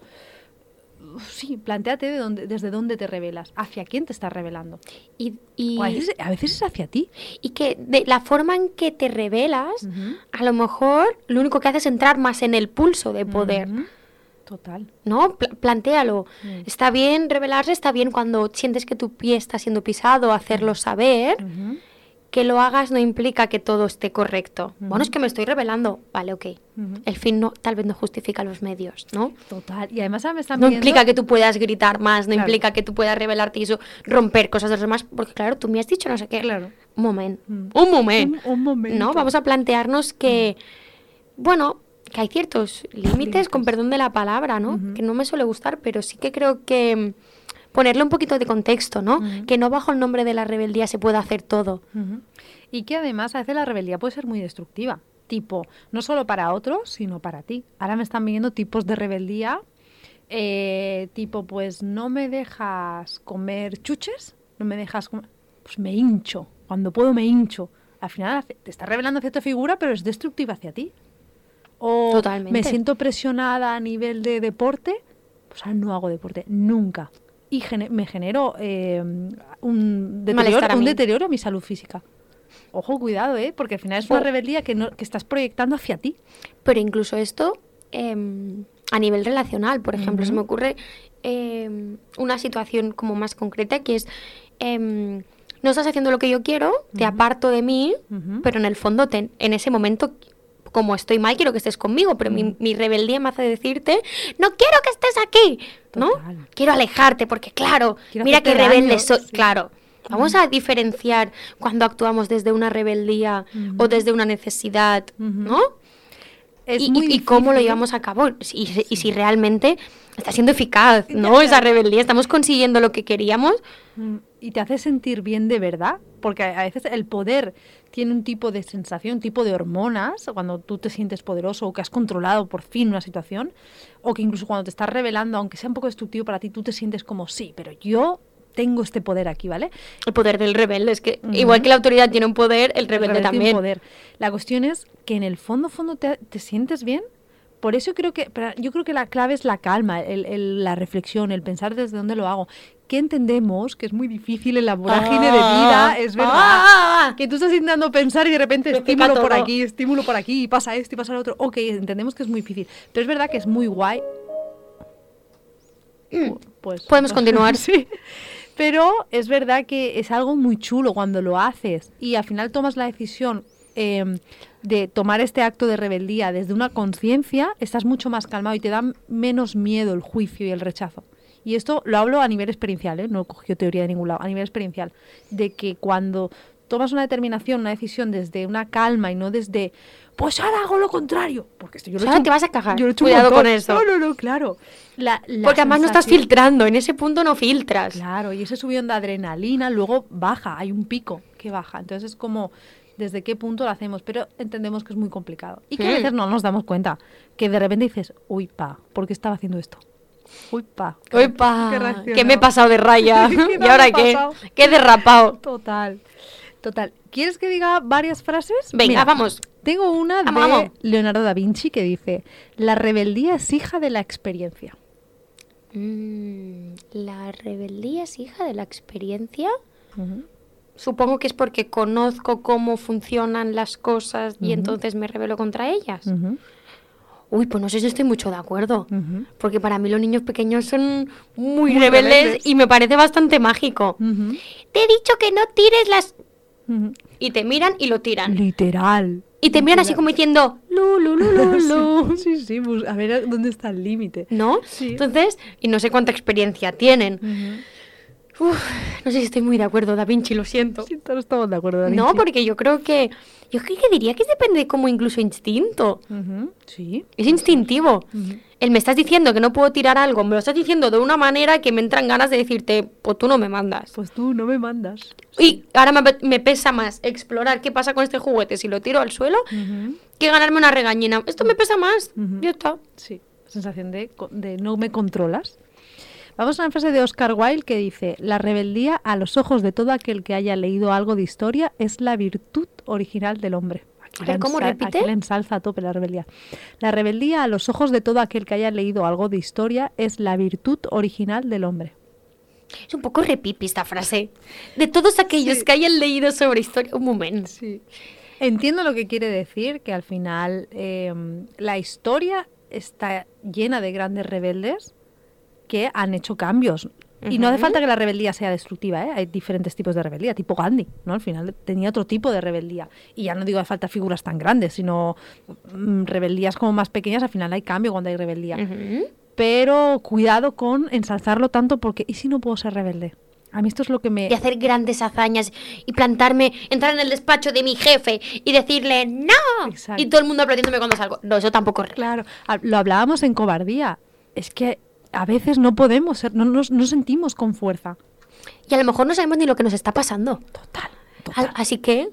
[1.28, 4.78] sí, planteate de dónde, desde dónde te revelas, hacia quién te estás revelando.
[5.18, 5.34] Y,
[5.80, 7.10] a veces, a veces es hacia ti.
[7.40, 9.86] y que de la forma en que te revelas,
[10.32, 13.68] a lo mejor lo único que hace es entrar más en el pulso de poder.
[14.44, 14.86] Total.
[15.04, 15.36] ¿No?
[15.36, 16.26] Pla- plantéalo.
[16.42, 16.48] Mm.
[16.66, 21.38] Está bien revelarse, está bien cuando sientes que tu pie está siendo pisado, hacerlo saber.
[22.34, 24.74] Que lo hagas no implica que todo esté correcto.
[24.80, 26.00] Bueno, es que me estoy revelando.
[26.12, 26.46] Vale, ok.
[27.04, 29.32] El fin no, tal vez no justifica los medios, ¿no?
[29.48, 29.86] Total.
[29.92, 32.48] Y además me están No pidiendo- implica que tú puedas gritar más, no Claro.
[32.48, 35.68] implica que tú puedas revelarte y eso, romper cosas de los demás, porque claro, tú
[35.68, 36.40] me has dicho no sé qué.
[36.40, 36.72] Claro.
[36.96, 37.40] Un momento.
[37.46, 37.68] Mm.
[37.72, 38.40] Un momento.
[38.46, 38.98] Un, un momento.
[38.98, 39.12] ¿No?
[39.12, 40.56] Vamos a plantearnos que,
[41.36, 41.76] bueno,
[42.12, 44.80] que hay ciertos límites, con perdón de la palabra, ¿no?
[44.94, 47.12] Que no me suele gustar, pero sí que creo que mm,
[47.74, 49.18] ponerle un poquito de contexto, ¿no?
[49.46, 51.82] Que no bajo el nombre de la rebeldía se pueda hacer todo.
[52.70, 55.00] Y que además a veces la rebeldía puede ser muy destructiva.
[55.26, 57.64] Tipo, no solo para otros, sino para ti.
[57.80, 59.60] Ahora me están viniendo tipos de rebeldía.
[60.30, 65.28] eh, tipo, pues no me dejas comer chuches, no me dejas comer...
[65.62, 66.46] Pues me hincho.
[66.68, 67.70] Cuando puedo me hincho.
[68.00, 70.92] Al final te estás revelando tu figura, pero es destructiva hacia ti.
[71.78, 72.52] O Totalmente.
[72.52, 75.02] me siento presionada a nivel de deporte,
[75.48, 77.10] pues ahora no hago deporte, nunca.
[77.54, 79.00] Y gene- me genero eh,
[79.60, 82.02] un, deterioro, a un deterioro a mi salud física.
[82.72, 83.52] ojo, cuidado, ¿eh?
[83.56, 86.16] Porque al final es una rebeldía que, no, que estás proyectando hacia ti.
[86.64, 87.52] Pero incluso esto
[87.92, 90.74] em, a nivel relacional, por ejemplo, se me ocurre
[91.22, 94.06] em, una situación como más concreta que es,
[95.62, 97.94] no estás haciendo lo que yo quiero, te aparto de mí,
[98.42, 100.12] pero en el fondo te- en ese momento,
[100.72, 104.00] como estoy mal, quiero que estés conmigo, pero mi, mi rebeldía me hace decirte,
[104.38, 105.58] no quiero que estés aquí,
[105.96, 106.10] ¿no?
[106.10, 106.48] Total.
[106.54, 109.32] Quiero alejarte porque, claro, Quiero mira qué rebelde soy, sí.
[109.32, 109.70] claro.
[110.10, 113.46] Vamos a diferenciar cuando actuamos desde una rebeldía
[113.78, 115.60] o desde una necesidad, ¿no?
[116.66, 119.76] Es y, muy y- y cómo lo llevamos a cabo y, si- y si realmente
[120.16, 121.40] está siendo eficaz, ¿no?
[121.40, 123.54] Esa rebeldía, estamos consiguiendo lo que queríamos.
[123.96, 127.54] Mm, Y te hace sentir bien de verdad, porque a a veces el poder
[127.90, 131.72] tiene un tipo de sensación, un tipo de hormonas, cuando tú te sientes poderoso o
[131.72, 133.52] que has controlado por fin una situación,
[134.02, 136.62] o que incluso cuando te estás revelando, aunque sea un poco destructivo para ti, tú
[136.62, 138.20] te sientes como, sí, pero yo
[138.54, 139.70] tengo este poder aquí, ¿vale?
[140.06, 142.88] El poder del rebelde es que, igual que la autoridad tiene un poder, el El
[142.88, 143.56] rebelde tiene también.
[143.56, 143.80] poder.
[144.18, 147.02] La cuestión es que en el fondo, fondo te, te sientes bien.
[147.60, 150.74] Por eso creo que, yo creo que la clave es la calma, el- el- la
[150.74, 152.46] reflexión, el pensar desde dónde lo hago.
[152.88, 156.32] Que entendemos que es muy difícil en la vorágine de vida, es verdad.
[156.36, 157.14] Ah.
[157.16, 160.48] Que tú estás intentando pensar y de repente estímulo por aquí, estímulo por aquí, y
[160.48, 161.34] pasa esto y pasa lo otro.
[161.38, 162.68] Ok, entendemos que es muy difícil.
[162.92, 164.02] Pero es verdad que es muy guay.
[166.60, 167.56] Pues, Podemos continuar.
[167.56, 167.88] sí.
[168.56, 172.76] Pero es verdad que es algo muy chulo cuando lo haces y al final tomas
[172.76, 173.44] la decisión
[173.76, 174.04] eh,
[174.62, 178.68] de tomar este acto de rebeldía desde una conciencia, estás mucho más calmado y te
[178.68, 181.04] da menos miedo el juicio y el rechazo.
[181.44, 183.08] Y esto lo hablo a nivel experiencial, ¿eh?
[183.08, 184.92] no he cogido teoría de ningún lado, a nivel experiencial,
[185.30, 186.30] de que cuando
[186.68, 189.72] tomas una determinación, una decisión desde una calma y no desde,
[190.16, 192.76] pues ahora hago lo contrario, porque esto yo lo he hecho te vas a cagar.
[192.76, 193.74] yo lo he hecho Cuidado con eso.
[193.74, 194.56] No, no, no, claro.
[194.96, 197.94] La- la Porque además no estás filtrando, en ese punto no filtras.
[197.94, 201.80] Claro, y ese subidón de adrenalina luego baja, hay un pico que baja.
[201.80, 202.52] Entonces es como
[202.96, 205.62] desde qué punto lo hacemos, pero entendemos que es muy complicado.
[205.68, 206.98] Y que a veces no nos damos cuenta,
[207.36, 209.78] que de repente dices, uy, pa, ¿por qué estaba haciendo esto?
[210.52, 210.96] Uy, pa.
[211.12, 212.40] Oipa, qué que me he reaccionado".
[212.40, 213.28] pasado de raya.
[213.28, 214.16] ¿Qué ¿Y ahora qué?
[214.54, 215.34] ¿Qué he derrapado?
[215.34, 216.00] Total,
[216.60, 216.92] total.
[217.10, 218.70] ¿Quieres que diga varias frases?
[218.72, 219.40] Venga, vamos.
[219.64, 220.70] Tengo una de Vamos, vamos.
[220.82, 222.24] Leonardo da Vinci que dice,
[222.56, 224.76] la rebeldía es hija de la experiencia.
[225.72, 229.48] Mm, la rebeldía es hija de la experiencia.
[230.76, 236.08] Supongo que es porque conozco cómo funcionan las cosas y entonces me rebelo contra ellas.
[237.30, 238.86] Uy, pues no sé si estoy mucho de acuerdo.
[239.38, 242.46] Porque para mí los niños pequeños son muy, Muy rebeldes, rebeldes.
[242.46, 243.96] y me parece bastante mágico.
[243.98, 246.14] Te he dicho que no tires las...
[247.18, 248.34] Y te miran y lo tiran.
[248.36, 249.22] Literal.
[249.40, 251.58] Y te miran así como diciendo, lu, lu, lu, lu,
[252.08, 252.16] lu.
[252.16, 254.26] Sí, sí, bus- a ver dónde está el límite.
[254.30, 254.60] ¿No?
[254.64, 254.88] Sí.
[254.90, 257.62] Entonces, y no sé cuánta experiencia tienen.
[258.40, 258.58] Uf,
[259.04, 260.82] no sé si estoy muy de acuerdo, Da Vinci, lo siento.
[260.82, 261.82] Sí, todos estamos de acuerdo.
[261.82, 263.10] Da No, porque yo creo que.
[263.52, 266.00] Yo creo que diría que depende como incluso instinto.
[266.66, 267.04] Sí.
[267.16, 268.04] Es instintivo.
[268.12, 268.38] Ujú.
[268.64, 271.18] El me estás diciendo que no puedo tirar algo, me lo estás diciendo de una
[271.18, 273.92] manera que me entran ganas de decirte, pues tú no me mandas.
[273.94, 275.14] Pues tú no me mandas.
[275.38, 278.80] Y ahora me, pe- me pesa más explorar qué pasa con este juguete si lo
[278.80, 279.36] tiro al suelo
[280.18, 281.22] que ganarme una regañina.
[281.26, 282.12] Esto me pesa más.
[282.16, 282.40] Ujú.
[282.40, 282.76] Ya está.
[282.96, 285.58] Sí, sensación de, de no me controlas.
[286.38, 289.72] Vamos a una frase de Oscar Wilde que dice, la rebeldía a los ojos de
[289.72, 293.84] todo aquel que haya leído algo de historia es la virtud original del hombre.
[294.40, 294.98] ¿Cómo repite?
[294.98, 296.26] aquí la ensalza a tope la rebeldía.
[296.80, 300.20] La rebeldía a los ojos de todo aquel que haya leído algo de historia es
[300.20, 301.92] la virtud original del hombre.
[302.88, 304.30] Es un poco repipi esta frase.
[304.76, 305.64] De todos aquellos Sí.
[305.64, 306.94] que hayan leído sobre historia.
[306.96, 307.48] Un momento.
[307.48, 307.82] Sí.
[308.40, 311.12] Entiendo lo que quiere decir, que al final eh,
[311.58, 314.94] la historia está llena de grandes rebeldes
[315.68, 316.88] que han hecho cambios.
[317.30, 319.10] Y no hace falta que la rebeldía sea destructiva, ¿eh?
[319.14, 321.14] hay diferentes tipos de rebeldía, tipo Gandhi, ¿no?
[321.14, 322.88] Al final tenía otro tipo de rebeldía.
[323.14, 325.16] Y ya no digo hace falta figuras tan grandes, sino
[325.74, 328.56] mm, rebeldías como más pequeñas, al final hay cambio cuando hay rebeldía.
[329.36, 333.14] Pero cuidado con ensalzarlo tanto porque ¿y si no puedo ser rebelde?
[333.50, 334.28] A mí esto es lo que me...
[334.28, 335.52] y hacer grandes hazañas
[335.86, 339.68] y plantarme, entrar en el despacho de mi jefe y decirle ¡No!
[339.68, 340.02] Exacto.
[340.02, 341.20] Y todo el mundo aplaudiéndome cuando salgo.
[341.22, 341.84] No, eso tampoco.
[341.84, 343.98] Claro, ha- lo hablábamos en cobardía.
[344.34, 344.80] Es que
[345.14, 347.96] a veces no podemos ser, no nos no sentimos con fuerza.
[348.68, 350.40] Y a lo mejor no sabemos ni lo que nos está pasando.
[350.52, 351.50] Total, Al- total.
[351.54, 352.08] Así que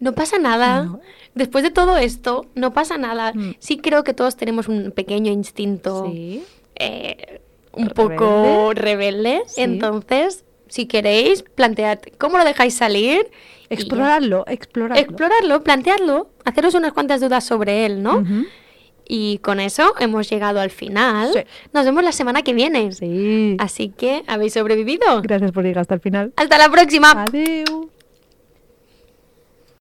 [0.00, 0.84] no pasa nada.
[0.84, 1.00] No.
[1.34, 3.32] Después de todo esto, no pasa nada.
[3.34, 3.54] Mm.
[3.58, 6.44] Sí creo que todos tenemos un pequeño instinto Sí.
[6.76, 7.40] eh,
[7.72, 8.16] un ¿Rebelde?
[8.16, 9.42] poco rebelde.
[9.46, 9.60] Sí.
[9.62, 13.28] Entonces, si queréis, plantead cómo lo dejáis salir.
[13.70, 15.00] Explorarlo, explorarlo.
[15.02, 18.18] Explorarlo, plantearlo, haceros unas cuantas dudas sobre él, ¿no?
[18.18, 18.44] Ujú.
[19.08, 21.30] Y con eso hemos llegado al final.
[21.32, 21.40] Sí.
[21.72, 22.92] Nos vemos la semana que viene.
[22.92, 23.56] Sí.
[23.58, 25.22] Así que, ¿habéis sobrevivido?
[25.22, 26.32] Gracias por llegar hasta el final.
[26.36, 27.24] Hasta la próxima.
[27.24, 27.88] Adiós.